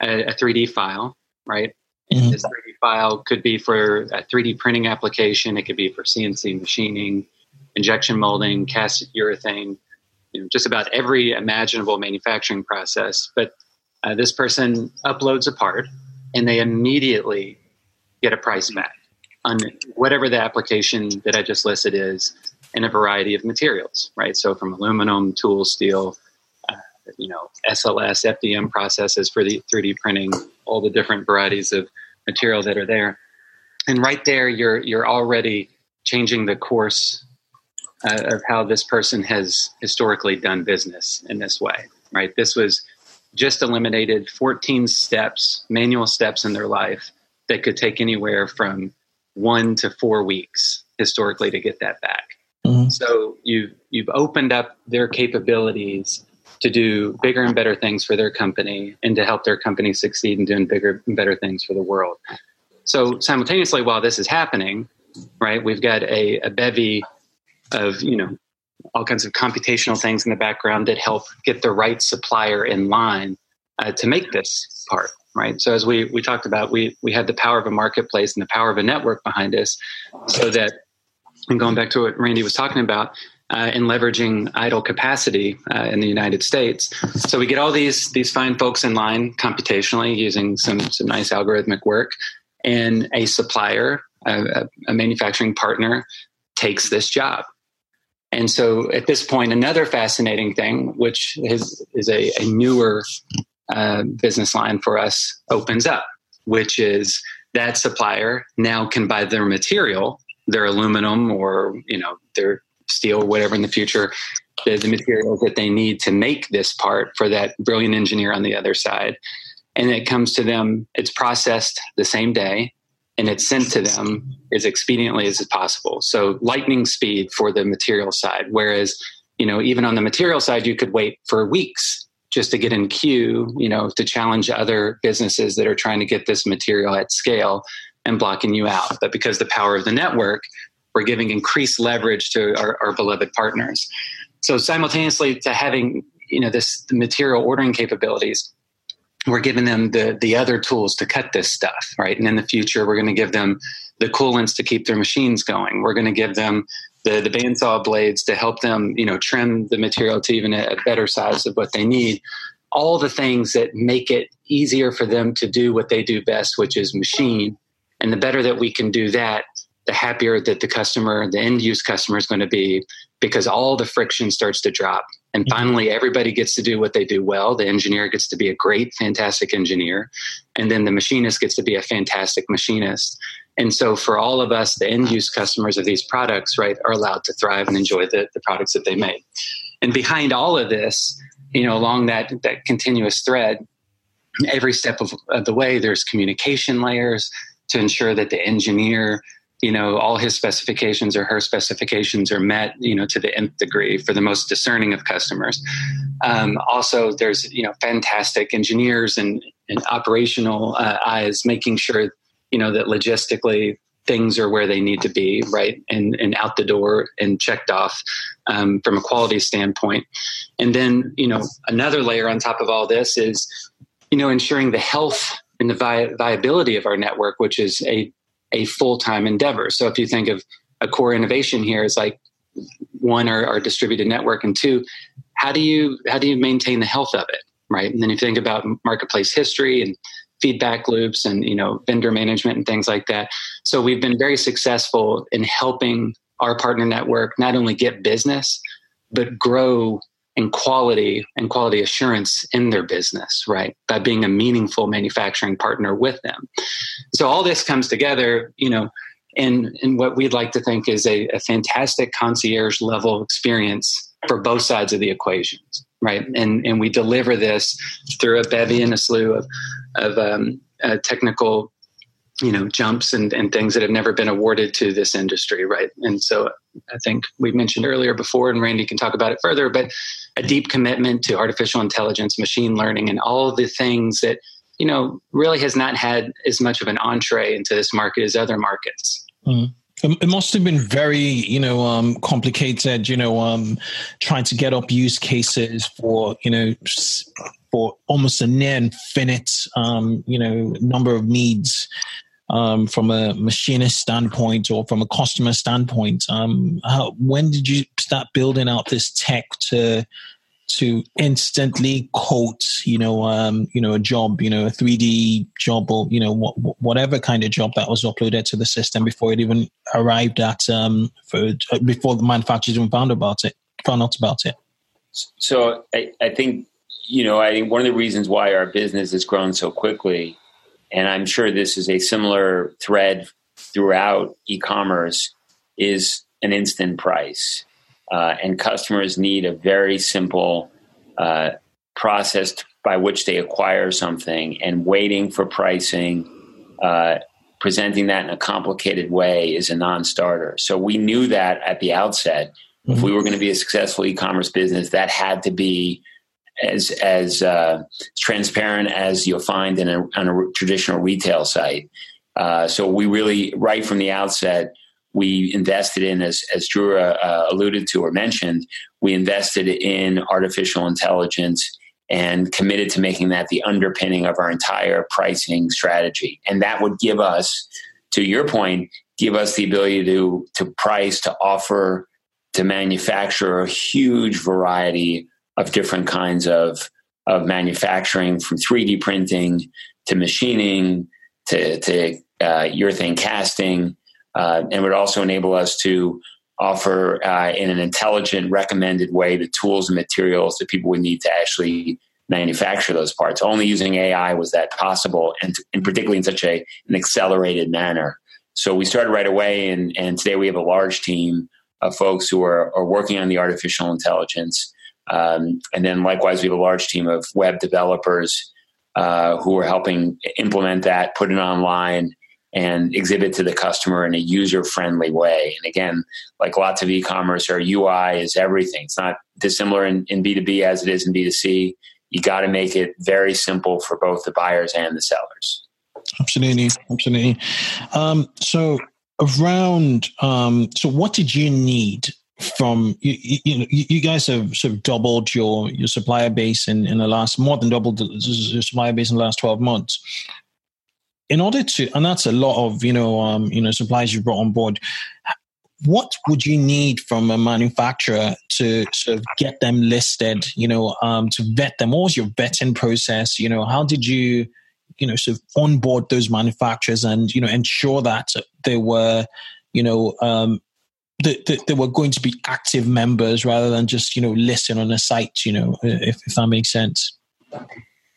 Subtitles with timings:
[0.00, 1.74] a, a 3D file, right?
[2.12, 2.30] Mm-hmm.
[2.30, 5.56] This 3D file could be for a 3D printing application.
[5.56, 7.26] It could be for CNC machining,
[7.74, 9.76] injection molding, cast urethane,
[10.30, 13.28] you know, just about every imaginable manufacturing process.
[13.34, 13.50] But
[14.04, 15.86] uh, this person uploads a part,
[16.32, 17.58] and they immediately
[18.22, 18.94] get a price back
[19.44, 19.58] on
[19.96, 24.36] whatever the application that I just listed is in a variety of materials, right?
[24.36, 26.16] So from aluminum, tool, steel,
[26.68, 26.76] uh,
[27.18, 30.32] you know, SLS, FDM processes for the 3D printing,
[30.64, 31.88] all the different varieties of
[32.26, 33.18] material that are there.
[33.86, 35.68] And right there, you're you're already
[36.04, 37.24] changing the course
[38.04, 42.32] uh, of how this person has historically done business in this way, right?
[42.36, 42.82] This was
[43.34, 47.10] just eliminated 14 steps, manual steps in their life
[47.48, 48.92] that could take anywhere from
[49.34, 52.31] one to four weeks historically to get that back.
[52.92, 56.24] So you've you've opened up their capabilities
[56.60, 60.38] to do bigger and better things for their company and to help their company succeed
[60.38, 62.18] in doing bigger and better things for the world.
[62.84, 64.88] So simultaneously, while this is happening,
[65.40, 67.02] right, we've got a, a bevy
[67.72, 68.36] of you know
[68.94, 72.88] all kinds of computational things in the background that help get the right supplier in
[72.88, 73.36] line
[73.78, 77.26] uh, to make this part right so as we we talked about we we had
[77.26, 79.78] the power of a marketplace and the power of a network behind us
[80.26, 80.72] so that
[81.48, 83.14] and going back to what Randy was talking about,
[83.52, 86.90] uh, in leveraging idle capacity uh, in the United States.
[87.28, 91.30] So we get all these these fine folks in line computationally using some some nice
[91.30, 92.12] algorithmic work,
[92.64, 96.04] and a supplier, a, a manufacturing partner,
[96.56, 97.44] takes this job.
[98.30, 103.02] And so at this point, another fascinating thing, which is is a, a newer
[103.70, 106.06] uh, business line for us, opens up,
[106.44, 107.22] which is
[107.52, 113.54] that supplier now can buy their material their aluminum or you know their steel whatever
[113.54, 114.12] in the future
[114.64, 118.42] the, the materials that they need to make this part for that brilliant engineer on
[118.42, 119.16] the other side.
[119.74, 122.72] And it comes to them it's processed the same day
[123.18, 126.00] and it's sent to them as expediently as possible.
[126.00, 128.96] So lightning speed for the material side whereas
[129.38, 132.72] you know even on the material side you could wait for weeks just to get
[132.72, 136.94] in queue you know to challenge other businesses that are trying to get this material
[136.94, 137.62] at scale
[138.04, 138.96] and blocking you out.
[139.00, 140.42] But because the power of the network,
[140.94, 143.88] we're giving increased leverage to our, our beloved partners.
[144.40, 148.52] So simultaneously to having you know this material ordering capabilities,
[149.26, 152.18] we're giving them the the other tools to cut this stuff, right?
[152.18, 153.58] And in the future, we're going to give them
[154.00, 155.82] the coolants to keep their machines going.
[155.82, 156.66] We're going to give them
[157.04, 160.64] the the bandsaw blades to help them you know trim the material to even a,
[160.66, 162.20] a better size of what they need
[162.70, 166.56] all the things that make it easier for them to do what they do best
[166.56, 167.56] which is machine
[168.02, 169.44] and the better that we can do that
[169.86, 172.84] the happier that the customer the end use customer is going to be
[173.20, 175.06] because all the friction starts to drop.
[175.32, 175.56] And mm-hmm.
[175.56, 177.54] finally everybody gets to do what they do well.
[177.54, 180.10] The engineer gets to be a great fantastic engineer.
[180.56, 183.18] And then the machinist gets to be a fantastic machinist.
[183.56, 186.92] And so for all of us, the end use customers of these products, right, are
[186.92, 189.24] allowed to thrive and enjoy the, the products that they make.
[189.82, 191.20] And behind all of this,
[191.52, 193.66] you know, along that, that continuous thread,
[194.50, 197.30] every step of, of the way, there's communication layers
[197.72, 199.22] to ensure that the engineer,
[199.60, 203.56] you know, all his specifications or her specifications are met, you know, to the nth
[203.58, 205.62] degree for the most discerning of customers.
[206.24, 212.12] Um, also, there's, you know, fantastic engineers and, and operational uh, eyes making sure
[212.52, 216.56] you know that logistically things are where they need to be right and and out
[216.56, 218.00] the door and checked off
[218.46, 220.06] um, from a quality standpoint
[220.58, 223.48] and then you know another layer on top of all this is
[224.10, 228.12] you know ensuring the health and the vi- viability of our network which is a
[228.54, 229.70] a full-time endeavor.
[229.70, 230.44] So if you think of
[230.82, 232.20] a core innovation here is like
[233.00, 234.84] one our, our distributed network and two
[235.34, 237.42] how do you how do you maintain the health of it
[237.72, 237.90] right?
[237.90, 239.96] And then if you think about marketplace history and
[240.40, 243.30] feedback loops and you know vendor management and things like that.
[243.64, 248.60] So we've been very successful in helping our partner network not only get business
[249.12, 250.00] but grow
[250.36, 255.94] in quality and quality assurance in their business right by being a meaningful manufacturing partner
[255.94, 256.48] with them
[257.14, 258.88] so all this comes together you know
[259.34, 264.40] in in what we'd like to think is a, a fantastic concierge level experience for
[264.40, 266.26] both sides of the equations right?
[266.34, 267.78] And and we deliver this
[268.20, 269.46] through a bevy and a slew of
[269.94, 271.71] of um, uh, technical,
[272.42, 275.90] you know, jumps and, and things that have never been awarded to this industry, right?
[276.02, 276.50] And so
[276.92, 279.92] I think we mentioned earlier before, and Randy can talk about it further, but
[280.36, 284.38] a deep commitment to artificial intelligence, machine learning, and all the things that
[284.78, 288.34] you know really has not had as much of an entree into this market as
[288.34, 289.24] other markets.
[289.46, 289.74] Mm.
[290.04, 293.78] It must have been very, you know, um, complicated, you know, um,
[294.18, 296.74] trying to get up use cases for, you know,
[297.70, 301.86] for almost a near infinite, um, you know, number of needs
[302.50, 306.24] um, from a machinist standpoint or from a customer standpoint.
[306.28, 310.04] Um, how, when did you start building out this tech to
[310.68, 315.90] to instantly quote, you know, um, you know, a job, you know, a 3D job
[315.90, 319.32] or, you know, wh- whatever kind of job that was uploaded to the system before
[319.32, 324.02] it even arrived at, um, for, uh, before the manufacturers even found about it, found
[324.02, 324.54] out about it.
[325.10, 326.66] So I, I think,
[327.06, 330.38] you know, I think one of the reasons why our business has grown so quickly,
[330.92, 335.34] and I'm sure this is a similar thread throughout e-commerce,
[335.78, 337.64] is an instant price.
[338.10, 340.70] Uh, and customers need a very simple
[341.16, 341.50] uh,
[341.96, 346.28] process by which they acquire something and waiting for pricing
[346.82, 347.18] uh,
[347.62, 350.56] presenting that in a complicated way is a non-starter.
[350.58, 352.52] So we knew that at the outset.
[352.88, 352.98] Mm-hmm.
[352.98, 356.02] if we were going to be a successful e-commerce business that had to be
[356.62, 357.82] as as uh,
[358.18, 361.90] transparent as you'll find in a, on a traditional retail site
[362.36, 364.72] uh, so we really right from the outset
[365.12, 368.66] we invested in, as, as Drew uh, alluded to or mentioned,
[369.00, 375.06] we invested in artificial intelligence and committed to making that the underpinning of our entire
[375.10, 376.40] pricing strategy.
[376.46, 377.68] And that would give us,
[378.12, 382.08] to your point, give us the ability to, to price, to offer,
[382.54, 386.90] to manufacture a huge variety of different kinds of,
[387.26, 389.60] of manufacturing from 3D printing
[390.06, 391.08] to machining
[391.46, 393.96] to, to uh, urethane casting
[394.34, 396.20] uh, and would also enable us to
[396.58, 401.20] offer uh, in an intelligent, recommended way the tools and materials that people would need
[401.20, 403.42] to actually manufacture those parts.
[403.42, 408.18] Only using AI was that possible, and, and particularly in such a, an accelerated manner.
[408.54, 411.48] So we started right away, and, and today we have a large team
[411.80, 414.72] of folks who are, are working on the artificial intelligence.
[415.10, 418.52] Um, and then likewise, we have a large team of web developers
[418.94, 422.14] uh, who are helping implement that, put it online,
[422.52, 425.56] and exhibit to the customer in a user friendly way.
[425.58, 426.04] And again,
[426.38, 428.84] like lots of e commerce, our UI is everything.
[428.84, 431.72] It's not dissimilar in, in B2B as it is in B2C.
[432.10, 435.66] You got to make it very simple for both the buyers and the sellers.
[436.20, 436.68] Absolutely.
[436.90, 437.38] Absolutely.
[437.94, 438.78] Um, so,
[439.20, 442.08] around, um, so what did you need
[442.56, 446.86] from you, you, know you guys have sort of doubled your your supplier base in,
[446.86, 450.00] in the last more than doubled the, the supplier base in the last 12 months
[451.32, 454.20] in order to, and that's a lot of you know um, you know supplies you
[454.20, 454.78] brought on board.
[455.86, 460.46] what would you need from a manufacturer to sort of get them listed?
[460.56, 461.92] You know, um, to vet them.
[461.92, 463.38] What was your vetting process?
[463.38, 464.46] You know, how did you,
[464.98, 468.28] you know, sort of onboard those manufacturers and you know ensure that
[468.64, 469.24] they were,
[469.72, 470.60] you know, um,
[471.24, 474.90] that, that were going to be active members rather than just you know listing on
[474.90, 475.44] a site.
[475.44, 477.18] You know, if, if that makes sense.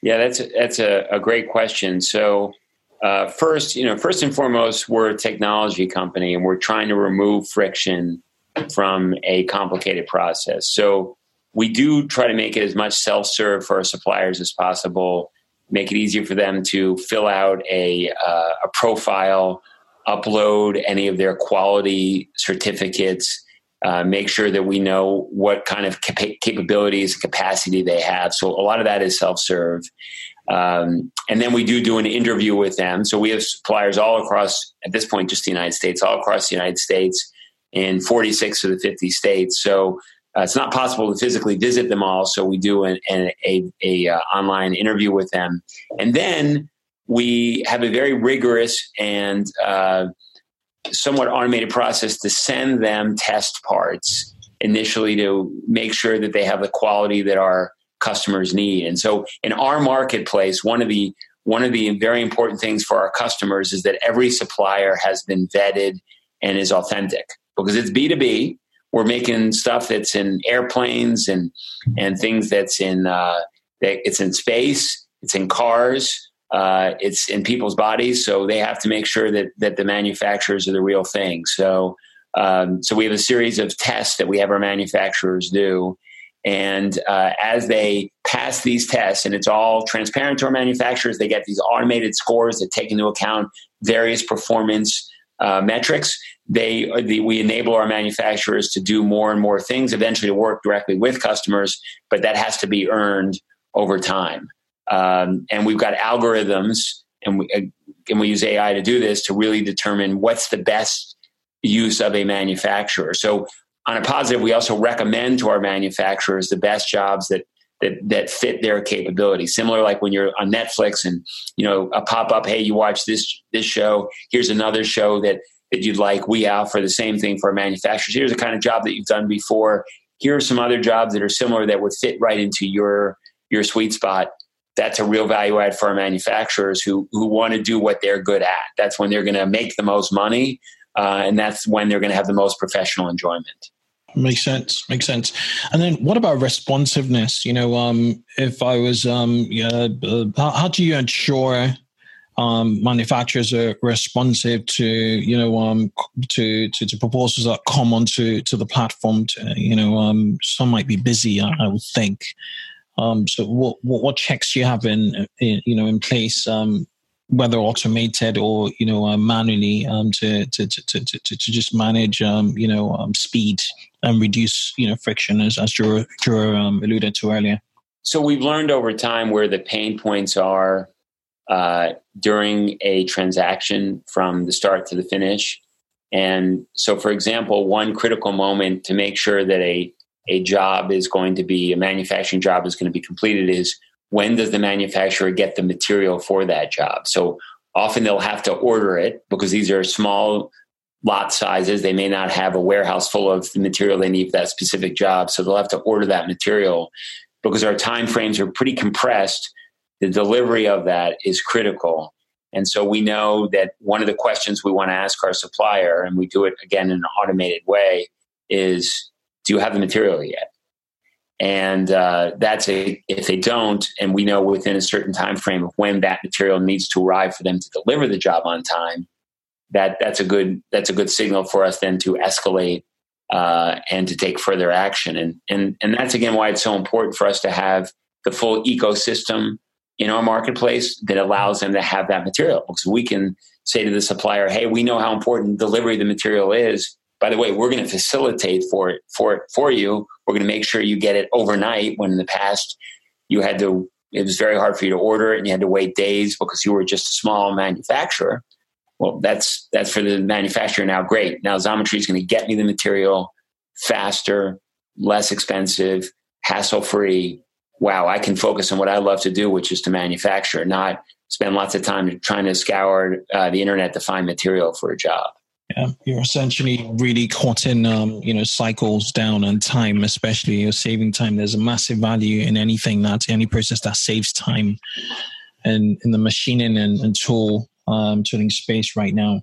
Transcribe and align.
Yeah, 0.02 0.18
that's 0.18 0.40
a, 0.40 0.50
that's 0.56 0.80
a, 0.80 1.08
a 1.12 1.20
great 1.20 1.50
question. 1.50 2.00
So 2.00 2.54
uh, 3.02 3.28
first, 3.28 3.76
you 3.76 3.86
know, 3.86 3.98
first 3.98 4.24
and 4.24 4.34
foremost, 4.34 4.88
we're 4.88 5.10
a 5.10 5.18
technology 5.18 5.88
company 5.88 6.34
and 6.34 6.44
we're 6.44 6.58
trying 6.58 6.88
to 6.90 6.96
remove 6.96 7.48
friction 7.48 8.22
from 8.74 9.16
a 9.24 9.44
complicated 9.46 10.08
process. 10.08 10.68
So 10.68 11.18
we 11.54 11.70
do 11.70 12.08
try 12.08 12.28
to 12.28 12.34
make 12.34 12.56
it 12.56 12.64
as 12.64 12.76
much 12.76 12.94
self-serve 12.94 13.66
for 13.66 13.78
our 13.78 13.84
suppliers 13.84 14.40
as 14.40 14.52
possible. 14.52 15.32
Make 15.70 15.92
it 15.92 15.98
easier 15.98 16.26
for 16.26 16.36
them 16.36 16.64
to 16.64 16.98
fill 16.98 17.28
out 17.28 17.64
a 17.70 18.12
uh, 18.26 18.54
a 18.64 18.68
profile, 18.74 19.64
upload 20.08 20.82
any 20.86 21.08
of 21.08 21.18
their 21.18 21.36
quality 21.36 22.30
certificates, 22.36 23.44
uh, 23.84 24.04
make 24.04 24.30
sure 24.30 24.50
that 24.52 24.66
we 24.66 24.80
know 24.80 25.28
what 25.32 25.66
kind 25.66 25.86
of 25.86 26.02
cap- 26.02 26.40
capabilities 26.42 27.14
and 27.14 27.22
capacity 27.22 27.82
they 27.82 28.02
have. 28.02 28.34
So 28.34 28.50
a 28.50 28.62
lot 28.62 28.80
of 28.80 28.86
that 28.86 29.02
is 29.02 29.18
self-serve. 29.18 29.82
Um, 30.50 31.12
and 31.30 31.42
then 31.42 31.54
we 31.54 31.64
do 31.64 31.84
do 31.84 31.98
an 31.98 32.06
interview 32.06 32.56
with 32.56 32.78
them. 32.78 33.04
So 33.04 33.18
we 33.18 33.32
have 33.32 33.44
suppliers 33.44 33.98
all 33.98 34.24
across, 34.24 34.74
at 34.86 34.92
this 34.92 35.06
point, 35.06 35.30
just 35.30 35.46
the 35.46 35.52
United 35.52 35.74
States, 35.74 36.02
all 36.02 36.20
across 36.20 36.50
the 36.50 36.56
United 36.56 36.78
States 36.78 37.32
in 37.72 38.00
46 38.00 38.64
of 38.64 38.72
the 38.72 38.80
50 38.80 39.10
states. 39.10 39.62
So 39.62 40.00
uh, 40.38 40.42
it's 40.42 40.56
not 40.56 40.74
possible 40.74 41.12
to 41.12 41.18
physically 41.18 41.56
visit 41.56 41.90
them 41.90 42.04
all. 42.04 42.26
So 42.26 42.44
we 42.44 42.58
do 42.58 42.84
an, 42.84 43.00
an 43.10 43.32
a, 43.46 43.72
a 43.82 44.08
uh, 44.10 44.20
online 44.34 44.74
interview 44.74 45.12
with 45.12 45.30
them, 45.32 45.62
and 45.98 46.14
then 46.14 46.70
we 47.08 47.64
have 47.68 47.84
a 47.84 47.90
very 47.90 48.14
rigorous 48.14 48.90
and 49.00 49.46
uh, 49.64 50.08
somewhat 50.92 51.28
automated 51.28 51.70
process 51.70 52.18
to 52.20 52.30
send 52.30 52.84
them 52.84 53.16
test 53.16 53.62
parts 53.64 54.34
initially 54.62 55.16
to 55.16 55.52
make 55.68 55.94
sure 55.94 56.20
that 56.20 56.34
they 56.34 56.44
have 56.44 56.62
the 56.62 56.68
quality 56.68 57.22
that 57.22 57.38
our 57.38 57.72
customers 58.00 58.54
need. 58.54 58.86
And 58.86 58.98
so 58.98 59.26
in 59.44 59.54
our 59.54 59.80
marketplace, 59.80 60.64
one 60.64 60.82
of 60.82 60.90
the 60.90 61.14
one 61.44 61.64
of 61.64 61.72
the 61.72 61.98
very 62.00 62.24
important 62.24 62.60
things 62.60 62.84
for 62.84 62.98
our 62.98 63.12
customers 63.12 63.72
is 63.72 63.84
that 63.84 64.00
every 64.02 64.32
supplier 64.32 64.96
has 64.96 65.22
been 65.22 65.48
vetted 65.50 66.00
and 66.42 66.58
is 66.58 66.72
authentic 66.72 67.30
because 67.56 67.76
it's 67.76 67.92
B2B. 67.92 68.58
We're 68.92 69.06
making 69.06 69.52
stuff 69.52 69.88
that's 69.88 70.16
in 70.16 70.42
airplanes 70.48 71.28
and 71.28 71.52
and 71.98 72.18
things 72.18 72.50
that's 72.50 72.80
in 72.82 73.06
uh, 73.06 73.42
that 73.82 74.00
it's 74.08 74.20
in 74.20 74.34
space, 74.34 75.06
it's 75.22 75.36
in 75.36 75.48
cars, 75.48 76.25
uh, 76.52 76.94
it's 77.00 77.30
in 77.30 77.44
people's 77.44 77.76
bodies. 77.76 78.26
So 78.26 78.46
they 78.46 78.60
have 78.60 78.80
to 78.80 78.90
make 78.90 79.06
sure 79.06 79.32
that 79.32 79.48
that 79.58 79.78
the 79.78 79.86
manufacturers 79.86 80.68
are 80.68 80.74
the 80.74 80.82
real 80.82 81.04
thing. 81.04 81.46
So 81.46 81.96
um, 82.38 82.84
so 82.84 82.96
we 82.96 83.06
have 83.06 83.14
a 83.14 83.18
series 83.18 83.60
of 83.60 83.76
tests 83.78 84.18
that 84.18 84.28
we 84.28 84.40
have 84.40 84.52
our 84.52 84.60
manufacturers 84.60 85.50
do, 85.50 85.98
and 86.46 87.00
uh, 87.08 87.32
as 87.42 87.68
they 87.68 88.12
pass 88.28 88.62
these 88.62 88.88
tests, 88.88 89.26
and 89.26 89.34
it's 89.34 89.48
all 89.48 89.84
transparent 89.84 90.38
to 90.40 90.46
our 90.46 90.52
manufacturers, 90.52 91.18
they 91.18 91.28
get 91.28 91.44
these 91.46 91.60
automated 91.60 92.16
scores 92.16 92.60
that 92.60 92.70
take 92.72 92.92
into 92.92 93.08
account 93.08 93.48
various 93.84 94.22
performance 94.22 95.10
uh, 95.40 95.62
metrics. 95.62 96.18
They, 96.48 96.92
the, 97.02 97.22
we 97.22 97.40
enable 97.40 97.74
our 97.74 97.88
manufacturers 97.88 98.70
to 98.70 98.80
do 98.80 99.04
more 99.04 99.32
and 99.32 99.42
more 99.42 99.60
things, 99.60 99.92
eventually 99.92 100.30
to 100.30 100.36
work 100.36 100.62
directly 100.64 100.96
with 100.96 101.22
customers, 101.22 101.80
but 102.12 102.22
that 102.22 102.38
has 102.38 102.58
to 102.58 102.68
be 102.68 102.90
earned 102.90 103.40
over 103.74 103.98
time. 103.98 104.48
Um, 104.90 105.46
and 105.50 105.66
we've 105.66 105.78
got 105.78 105.96
algorithms, 105.96 106.78
and 107.26 107.40
we, 107.40 107.50
uh, 107.56 107.62
and 108.10 108.20
we 108.20 108.28
use 108.28 108.44
AI 108.44 108.74
to 108.74 108.82
do 108.82 109.00
this 109.00 109.24
to 109.26 109.34
really 109.34 109.62
determine 109.62 110.22
what's 110.22 110.50
the 110.50 110.58
best 110.58 111.16
use 111.64 112.00
of 112.00 112.16
a 112.16 112.24
manufacturer. 112.24 113.14
So 113.14 113.48
on 113.88 113.98
a 113.98 114.02
positive, 114.02 114.42
we 114.42 114.54
also 114.54 114.78
recommend 114.78 115.40
to 115.40 115.50
our 115.50 115.60
manufacturers 115.60 116.50
the 116.50 116.58
best 116.58 116.90
jobs 116.90 117.28
that 117.28 117.46
that 117.82 117.94
that 118.04 118.30
fit 118.30 118.62
their 118.62 118.82
capability. 118.82 119.48
Similar, 119.48 119.82
like 119.82 120.02
when 120.02 120.14
you're 120.14 120.32
on 120.40 120.52
Netflix 120.52 121.04
and 121.04 121.26
you 121.58 121.66
know 121.66 121.90
a 121.94 122.02
pop 122.02 122.32
up, 122.32 122.46
hey, 122.46 122.62
you 122.62 122.74
watch 122.74 123.06
this 123.06 123.42
this 123.52 123.66
show. 123.66 124.10
Here's 124.32 124.50
another 124.50 124.84
show 124.84 125.22
that 125.22 125.42
that 125.72 125.84
you'd 125.84 125.98
like. 125.98 126.28
We 126.28 126.48
offer 126.48 126.80
the 126.80 126.90
same 126.90 127.20
thing 127.20 127.38
for 127.40 127.52
manufacturers. 127.54 128.16
Here's 128.16 128.32
the 128.32 128.38
kind 128.38 128.56
of 128.56 128.62
job 128.62 128.84
that 128.84 128.96
you've 128.96 129.08
done 129.08 129.28
before. 129.28 129.86
Here 130.20 130.36
are 130.36 130.42
some 130.42 130.60
other 130.60 130.80
jobs 130.80 131.14
that 131.14 131.22
are 131.22 131.30
similar 131.30 131.66
that 131.68 131.82
would 131.82 131.94
fit 132.00 132.18
right 132.22 132.40
into 132.40 132.68
your 132.68 133.18
your 133.50 133.64
sweet 133.64 133.94
spot. 133.94 134.30
That's 134.76 135.00
a 135.00 135.06
real 135.06 135.28
value 135.28 135.60
add 135.60 135.78
for 135.78 135.90
our 135.90 135.96
manufacturers 135.96 136.82
who 136.82 137.08
who 137.12 137.28
want 137.28 137.54
to 137.54 137.62
do 137.62 137.80
what 137.80 138.02
they're 138.02 138.22
good 138.22 138.42
at. 138.42 138.50
That's 138.78 139.00
when 139.00 139.10
they're 139.10 139.24
going 139.24 139.36
to 139.36 139.46
make 139.46 139.76
the 139.76 139.84
most 139.84 140.12
money, 140.12 140.60
uh, 140.98 141.24
and 141.26 141.40
that's 141.40 141.68
when 141.68 141.90
they're 141.90 142.00
going 142.00 142.12
to 142.12 142.16
have 142.16 142.28
the 142.28 142.34
most 142.34 142.60
professional 142.60 143.10
enjoyment. 143.10 143.70
Makes 144.16 144.44
sense. 144.44 144.90
Makes 144.90 145.06
sense. 145.06 145.34
And 145.74 145.82
then 145.82 145.96
what 145.96 146.18
about 146.18 146.42
responsiveness? 146.42 147.46
You 147.46 147.54
know, 147.54 147.76
um, 147.76 148.24
if 148.38 148.64
I 148.64 148.78
was, 148.78 149.06
um, 149.06 149.46
yeah, 149.50 149.88
uh, 150.04 150.26
how, 150.38 150.52
how, 150.52 150.68
do 150.70 150.84
you 150.84 150.96
ensure 150.96 151.74
um, 152.38 152.82
manufacturers 152.82 153.54
are 153.54 153.76
responsive 153.82 154.66
to, 154.68 154.86
you 154.86 155.38
know, 155.38 155.60
um, 155.60 155.92
to, 156.30 156.70
to, 156.70 156.86
to 156.86 156.98
proposals 156.98 157.46
that 157.46 157.60
come 157.68 157.94
onto 157.94 158.42
to 158.42 158.58
the 158.58 158.66
platform? 158.66 159.26
To, 159.28 159.54
you 159.58 159.76
know, 159.76 159.98
um, 159.98 160.38
some 160.42 160.70
might 160.70 160.88
be 160.88 160.98
busy, 160.98 161.42
I, 161.42 161.52
I 161.60 161.68
would 161.68 161.82
think. 161.82 162.22
Um, 162.98 163.28
so 163.28 163.46
what, 163.46 163.78
what, 163.82 164.02
what 164.02 164.16
checks 164.16 164.54
do 164.54 164.60
you 164.60 164.66
have 164.66 164.86
in, 164.86 165.28
in 165.40 165.62
you 165.66 165.76
know 165.76 165.86
in 165.86 166.00
place 166.00 166.48
um, 166.48 166.88
whether 167.28 167.58
automated 167.58 168.38
or 168.38 168.72
you 168.80 168.86
know 168.86 169.06
uh, 169.06 169.18
manually 169.18 169.86
um, 169.86 170.12
to, 170.12 170.46
to, 170.48 170.68
to, 170.68 170.82
to, 170.84 171.00
to, 171.04 171.20
to 171.20 171.52
just 171.52 171.74
manage 171.74 172.22
um, 172.22 172.58
you 172.58 172.68
know 172.68 172.94
um, 172.94 173.14
speed 173.14 173.60
and 174.04 174.22
reduce 174.22 174.74
you 174.78 174.88
know 174.88 174.96
friction 174.98 175.42
as 175.42 175.58
as 175.58 175.72
Drew, 175.72 176.06
um, 176.56 176.84
alluded 176.84 177.16
to 177.16 177.32
earlier. 177.32 177.60
So 178.04 178.22
we've 178.22 178.42
learned 178.42 178.70
over 178.70 178.94
time 178.94 179.32
where 179.32 179.48
the 179.48 179.60
pain 179.60 179.98
points 179.98 180.38
are 180.38 180.90
uh, 181.50 181.94
during 182.20 182.78
a 182.82 183.06
transaction 183.06 184.04
from 184.08 184.46
the 184.46 184.52
start 184.52 184.86
to 184.88 184.96
the 184.96 185.04
finish. 185.04 185.60
And 186.12 186.66
so, 186.74 186.98
for 186.98 187.12
example, 187.12 187.68
one 187.68 187.94
critical 187.96 188.32
moment 188.32 188.84
to 188.86 188.94
make 188.94 189.18
sure 189.18 189.44
that 189.44 189.60
a 189.60 189.92
a 190.28 190.44
job 190.44 190.92
is 190.92 191.08
going 191.08 191.36
to 191.36 191.44
be 191.44 191.72
a 191.72 191.78
manufacturing 191.78 192.42
job 192.42 192.66
is 192.66 192.76
going 192.76 192.92
to 192.92 192.94
be 192.94 193.02
completed 193.02 193.50
is 193.50 193.78
when 194.10 194.36
does 194.36 194.52
the 194.52 194.60
manufacturer 194.60 195.32
get 195.32 195.56
the 195.56 195.64
material 195.64 196.20
for 196.20 196.46
that 196.46 196.72
job? 196.72 197.08
So 197.08 197.40
often 197.74 198.04
they'll 198.04 198.20
have 198.20 198.44
to 198.44 198.54
order 198.54 198.98
it 198.98 199.24
because 199.30 199.52
these 199.52 199.70
are 199.70 199.84
small 199.84 200.52
lot 201.04 201.34
sizes. 201.34 201.82
They 201.82 201.94
may 201.94 202.10
not 202.10 202.32
have 202.32 202.56
a 202.56 202.62
warehouse 202.62 203.10
full 203.10 203.32
of 203.32 203.52
the 203.54 203.60
material 203.60 204.00
they 204.00 204.10
need 204.10 204.28
for 204.28 204.38
that 204.38 204.50
specific 204.50 204.96
job. 204.96 205.30
So 205.30 205.44
they'll 205.44 205.58
have 205.58 205.68
to 205.70 205.80
order 205.80 206.06
that 206.08 206.28
material 206.28 206.90
because 207.44 207.64
our 207.64 207.76
time 207.76 208.08
frames 208.08 208.40
are 208.40 208.52
pretty 208.52 208.74
compressed. 208.74 209.54
The 210.02 210.10
delivery 210.10 210.68
of 210.68 210.86
that 210.86 211.18
is 211.24 211.42
critical. 211.42 212.14
And 212.54 212.68
so 212.68 212.84
we 212.84 213.02
know 213.02 213.48
that 213.52 213.74
one 213.80 214.02
of 214.02 214.08
the 214.08 214.14
questions 214.14 214.64
we 214.64 214.72
want 214.72 214.90
to 214.90 214.96
ask 214.96 215.24
our 215.24 215.34
supplier, 215.34 216.02
and 216.02 216.18
we 216.18 216.26
do 216.26 216.46
it 216.46 216.54
again 216.64 216.90
in 216.90 216.98
an 217.00 217.04
automated 217.22 217.62
way, 217.68 218.08
is 218.50 219.12
do 219.46 219.54
you 219.54 219.60
have 219.60 219.74
the 219.74 219.80
material 219.80 220.24
yet? 220.24 220.52
and 221.38 221.92
uh, 221.92 222.32
that's 222.38 222.70
a 222.70 223.04
if 223.10 223.28
they 223.28 223.36
don't 223.36 223.90
and 224.00 224.14
we 224.14 224.24
know 224.24 224.42
within 224.42 224.78
a 224.78 224.82
certain 224.82 225.12
time 225.12 225.36
frame 225.36 225.66
of 225.66 225.74
when 225.76 226.00
that 226.00 226.22
material 226.24 226.62
needs 226.62 226.88
to 226.88 227.06
arrive 227.06 227.36
for 227.36 227.44
them 227.44 227.60
to 227.60 227.70
deliver 227.72 228.08
the 228.08 228.18
job 228.18 228.44
on 228.46 228.64
time 228.64 229.06
that 229.72 229.98
that's 230.00 230.22
a 230.22 230.24
good 230.24 230.64
that's 230.72 230.90
a 230.90 230.94
good 230.94 231.10
signal 231.10 231.44
for 231.44 231.66
us 231.66 231.80
then 231.80 231.98
to 231.98 232.14
escalate 232.14 232.84
uh, 233.32 233.80
and 233.90 234.08
to 234.08 234.16
take 234.16 234.40
further 234.40 234.72
action. 234.72 235.18
And 235.18 235.36
and 235.50 235.76
and 235.82 235.94
that's 235.96 236.14
again 236.14 236.36
why 236.36 236.50
it's 236.50 236.62
so 236.62 236.76
important 236.76 237.16
for 237.16 237.28
us 237.28 237.42
to 237.42 237.52
have 237.52 237.92
the 238.24 238.32
full 238.32 238.64
ecosystem 238.64 239.58
in 239.98 240.10
our 240.10 240.22
marketplace 240.22 241.00
that 241.08 241.18
allows 241.18 241.60
them 241.60 241.74
to 241.74 241.82
have 241.82 242.08
that 242.08 242.24
material. 242.24 242.64
Because 242.68 242.86
we 242.86 243.04
can 243.04 243.36
say 243.64 243.84
to 243.84 243.92
the 243.92 244.02
supplier 244.02 244.48
hey 244.48 244.68
we 244.68 244.84
know 244.84 245.00
how 245.00 245.14
important 245.14 245.58
delivery 245.58 245.94
of 245.94 246.00
the 246.00 246.06
material 246.06 246.52
is 246.52 246.96
by 247.26 247.32
the 247.32 247.40
way, 247.40 247.52
we're 247.52 247.72
going 247.72 247.84
to 247.84 247.90
facilitate 247.90 248.64
for 248.70 248.88
it 248.88 249.02
for 249.18 249.34
it 249.34 249.42
for 249.52 249.72
you. 249.72 250.06
We're 250.28 250.36
going 250.36 250.48
to 250.48 250.48
make 250.48 250.64
sure 250.64 250.80
you 250.80 250.96
get 250.96 251.16
it 251.16 251.28
overnight. 251.34 251.98
When 251.98 252.12
in 252.12 252.18
the 252.18 252.26
past 252.26 252.78
you 253.30 253.42
had 253.42 253.58
to, 253.58 253.90
it 254.12 254.22
was 254.22 254.38
very 254.38 254.56
hard 254.60 254.78
for 254.78 254.86
you 254.86 254.92
to 254.92 254.98
order 254.98 255.34
it, 255.34 255.40
and 255.40 255.48
you 255.48 255.52
had 255.52 255.62
to 255.62 255.68
wait 255.68 255.96
days 255.96 256.38
because 256.38 256.64
you 256.64 256.72
were 256.72 256.84
just 256.84 257.08
a 257.08 257.14
small 257.14 257.56
manufacturer. 257.56 258.44
Well, 259.00 259.20
that's 259.22 259.68
that's 259.74 259.92
for 259.92 260.04
the 260.04 260.20
manufacturer 260.20 260.86
now. 260.86 261.02
Great. 261.02 261.44
Now 261.44 261.58
Xometry 261.58 261.98
is 261.98 262.06
going 262.06 262.20
to 262.20 262.24
get 262.24 262.48
me 262.48 262.54
the 262.54 262.64
material 262.64 263.34
faster, 263.76 264.60
less 264.96 265.32
expensive, 265.32 266.12
hassle 266.44 266.84
free. 266.84 267.42
Wow, 267.80 268.08
I 268.08 268.20
can 268.20 268.36
focus 268.36 268.72
on 268.72 268.78
what 268.78 268.88
I 268.88 269.00
love 269.00 269.22
to 269.22 269.32
do, 269.32 269.50
which 269.50 269.72
is 269.72 269.82
to 269.82 269.90
manufacture, 269.90 270.64
not 270.64 271.02
spend 271.30 271.56
lots 271.56 271.74
of 271.74 271.82
time 271.82 272.20
trying 272.20 272.46
to 272.46 272.54
scour 272.54 273.18
uh, 273.34 273.50
the 273.50 273.64
internet 273.64 273.94
to 273.94 274.00
find 274.00 274.28
material 274.28 274.76
for 274.76 274.92
a 274.92 274.98
job. 274.98 275.32
Yeah, 275.76 275.88
you're 276.06 276.22
essentially 276.22 276.88
really 277.00 277.28
cutting, 277.28 277.88
um, 277.88 278.22
you 278.22 278.34
know, 278.34 278.44
cycles 278.44 279.12
down 279.12 279.44
and 279.44 279.60
time, 279.62 280.04
especially 280.04 280.58
you're 280.58 280.72
saving 280.72 281.12
time. 281.12 281.38
There's 281.38 281.56
a 281.56 281.60
massive 281.60 281.98
value 281.98 282.46
in 282.46 282.56
anything 282.56 283.02
that 283.02 283.30
any 283.30 283.48
process 283.48 283.82
that 283.82 283.98
saves 283.98 284.32
time, 284.32 284.78
and 285.64 285.98
in 286.06 286.12
the 286.12 286.20
machining 286.20 286.78
and, 286.78 287.00
and 287.00 287.16
tool 287.16 287.68
um, 287.88 288.24
tooling 288.24 288.52
space 288.52 288.96
right 288.96 289.14
now. 289.14 289.42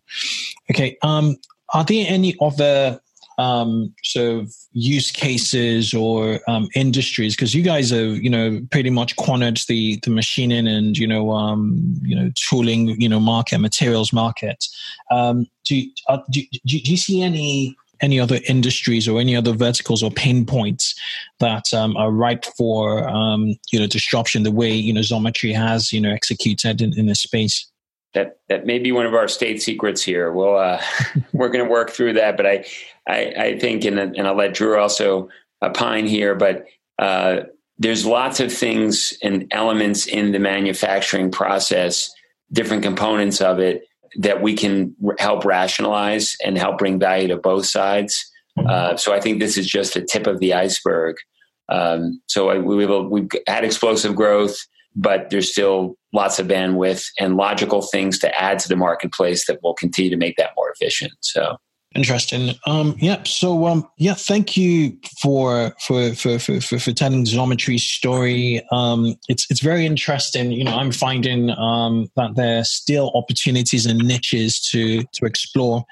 Okay, 0.71 0.97
um, 1.03 1.37
are 1.75 1.85
there 1.85 2.07
any 2.09 2.37
other 2.41 3.01
um, 3.43 3.95
sort 4.05 4.39
of 4.39 4.55
use 4.73 5.11
cases 5.11 5.93
or 5.93 6.41
um, 6.49 6.69
industries? 6.75 7.35
Because 7.35 7.55
you 7.55 7.63
guys 7.63 7.91
have, 7.91 8.17
you 8.17 8.31
know, 8.31 8.61
pretty 8.71 8.91
much 8.91 9.17
cornered 9.17 9.61
the 9.69 9.99
the 10.05 10.11
machining 10.11 10.67
and 10.67 10.97
you 10.97 11.07
know, 11.07 11.31
um, 11.31 11.95
you 12.03 12.15
know, 12.15 12.31
tooling, 12.49 13.01
you 13.01 13.09
know, 13.09 13.21
market, 13.21 13.59
materials 13.59 14.13
market. 14.13 14.65
Um, 15.11 15.47
do, 15.65 15.83
uh, 16.09 16.19
do, 16.31 16.43
do, 16.67 16.81
do 16.81 16.91
you 16.93 16.97
see 16.97 17.23
any 17.23 17.77
any 18.01 18.19
other 18.19 18.41
industries 18.49 19.09
or 19.09 19.21
any 19.21 19.37
other 19.37 19.53
verticals 19.53 20.03
or 20.03 20.11
pain 20.11 20.45
points 20.45 20.95
that 21.39 21.73
um, 21.73 21.97
are 21.97 22.11
ripe 22.11 22.45
for 22.57 23.09
um, 23.09 23.55
you 23.73 23.79
know 23.79 23.87
disruption 23.87 24.43
the 24.43 24.51
way 24.51 24.71
you 24.71 24.93
know 24.93 25.01
Xometry 25.01 25.55
has 25.55 25.93
you 25.93 26.01
know 26.01 26.11
executed 26.11 26.83
in, 26.83 26.99
in 26.99 27.07
this 27.07 27.23
space 27.23 27.72
that 28.15 28.39
that 28.49 28.67
may 28.67 28.79
be 28.79 28.93
one 28.93 29.07
of 29.07 29.15
our 29.15 29.29
state 29.29 29.63
secrets 29.63 30.03
here. 30.03 30.33
Well, 30.33 30.57
uh, 30.57 30.83
we're 31.33 31.49
going 31.49 31.65
to 31.65 31.71
work 31.71 31.91
through 31.91 32.15
that, 32.15 32.37
but 32.37 32.47
I 32.47 32.65
I, 33.09 33.35
I 33.37 33.59
think, 33.59 33.85
and, 33.85 33.99
and 33.99 34.27
I'll 34.27 34.37
let 34.37 34.55
Drew 34.55 34.79
also 34.79 35.29
opine 35.63 36.07
here, 36.07 36.35
but 36.35 36.67
uh, 36.99 37.43
there's 37.79 38.07
lots 38.07 38.41
of 38.41 38.53
things 38.53 39.17
and 39.23 39.47
elements 39.51 40.07
in 40.07 40.33
the 40.33 40.39
manufacturing 40.39 41.31
process, 41.31 42.11
different 42.53 42.83
components 42.83 43.41
of 43.41 43.59
it 43.59 43.85
that 44.17 44.43
we 44.43 44.55
can 44.55 44.95
r- 45.05 45.17
help 45.19 45.45
rationalize 45.45 46.37
and 46.45 46.59
help 46.59 46.79
bring 46.79 46.99
value 46.99 47.29
to 47.29 47.37
both 47.37 47.67
sides. 47.67 48.31
Uh, 48.69 48.97
so 48.97 49.15
I 49.15 49.21
think 49.21 49.39
this 49.39 49.57
is 49.57 49.67
just 49.67 49.95
the 49.95 50.03
tip 50.03 50.27
of 50.27 50.39
the 50.39 50.53
iceberg. 50.53 51.17
Um, 51.69 52.21
so 52.27 52.51
I, 52.51 52.59
we 52.59 52.83
have 52.83 53.07
we've 53.07 53.31
had 53.47 53.65
explosive 53.65 54.15
growth 54.15 54.59
but 54.95 55.31
there's 55.31 55.51
still 55.51 55.97
lots 56.13 56.39
of 56.39 56.47
bandwidth 56.47 57.07
and 57.19 57.37
logical 57.37 57.83
things 57.83 58.19
to 58.19 58.41
add 58.41 58.59
to 58.61 58.69
the 58.69 58.77
marketplace 58.77 59.47
that 59.47 59.63
will 59.63 59.75
continue 59.75 60.11
to 60.11 60.17
make 60.17 60.37
that 60.37 60.51
more 60.57 60.71
efficient. 60.71 61.13
So 61.21 61.57
Interesting. 61.95 62.55
Um, 62.67 62.97
yeah. 62.99 63.23
So, 63.25 63.67
um, 63.67 63.87
yeah. 63.99 64.15
Thank 64.15 64.57
you 64.57 64.97
for 65.21 65.75
for 65.79 66.15
for 66.15 66.39
for 66.39 66.61
for, 66.61 66.79
for 66.79 66.93
telling 66.93 67.27
Xometry's 67.27 67.85
story. 67.85 68.63
Um, 68.73 69.17
it's 69.29 69.47
it's 69.51 69.61
very 69.61 69.85
interesting. 69.85 70.53
You 70.53 70.65
know, 70.65 70.75
I'm 70.75 70.91
finding 70.91 71.51
um, 71.51 72.11
that 72.17 72.35
there 72.35 72.61
are 72.61 72.65
still 72.65 73.11
opportunities 73.15 73.85
and 73.85 73.99
niches 73.99 74.59
to 74.71 75.03
to 75.03 75.27
explore, 75.27 75.85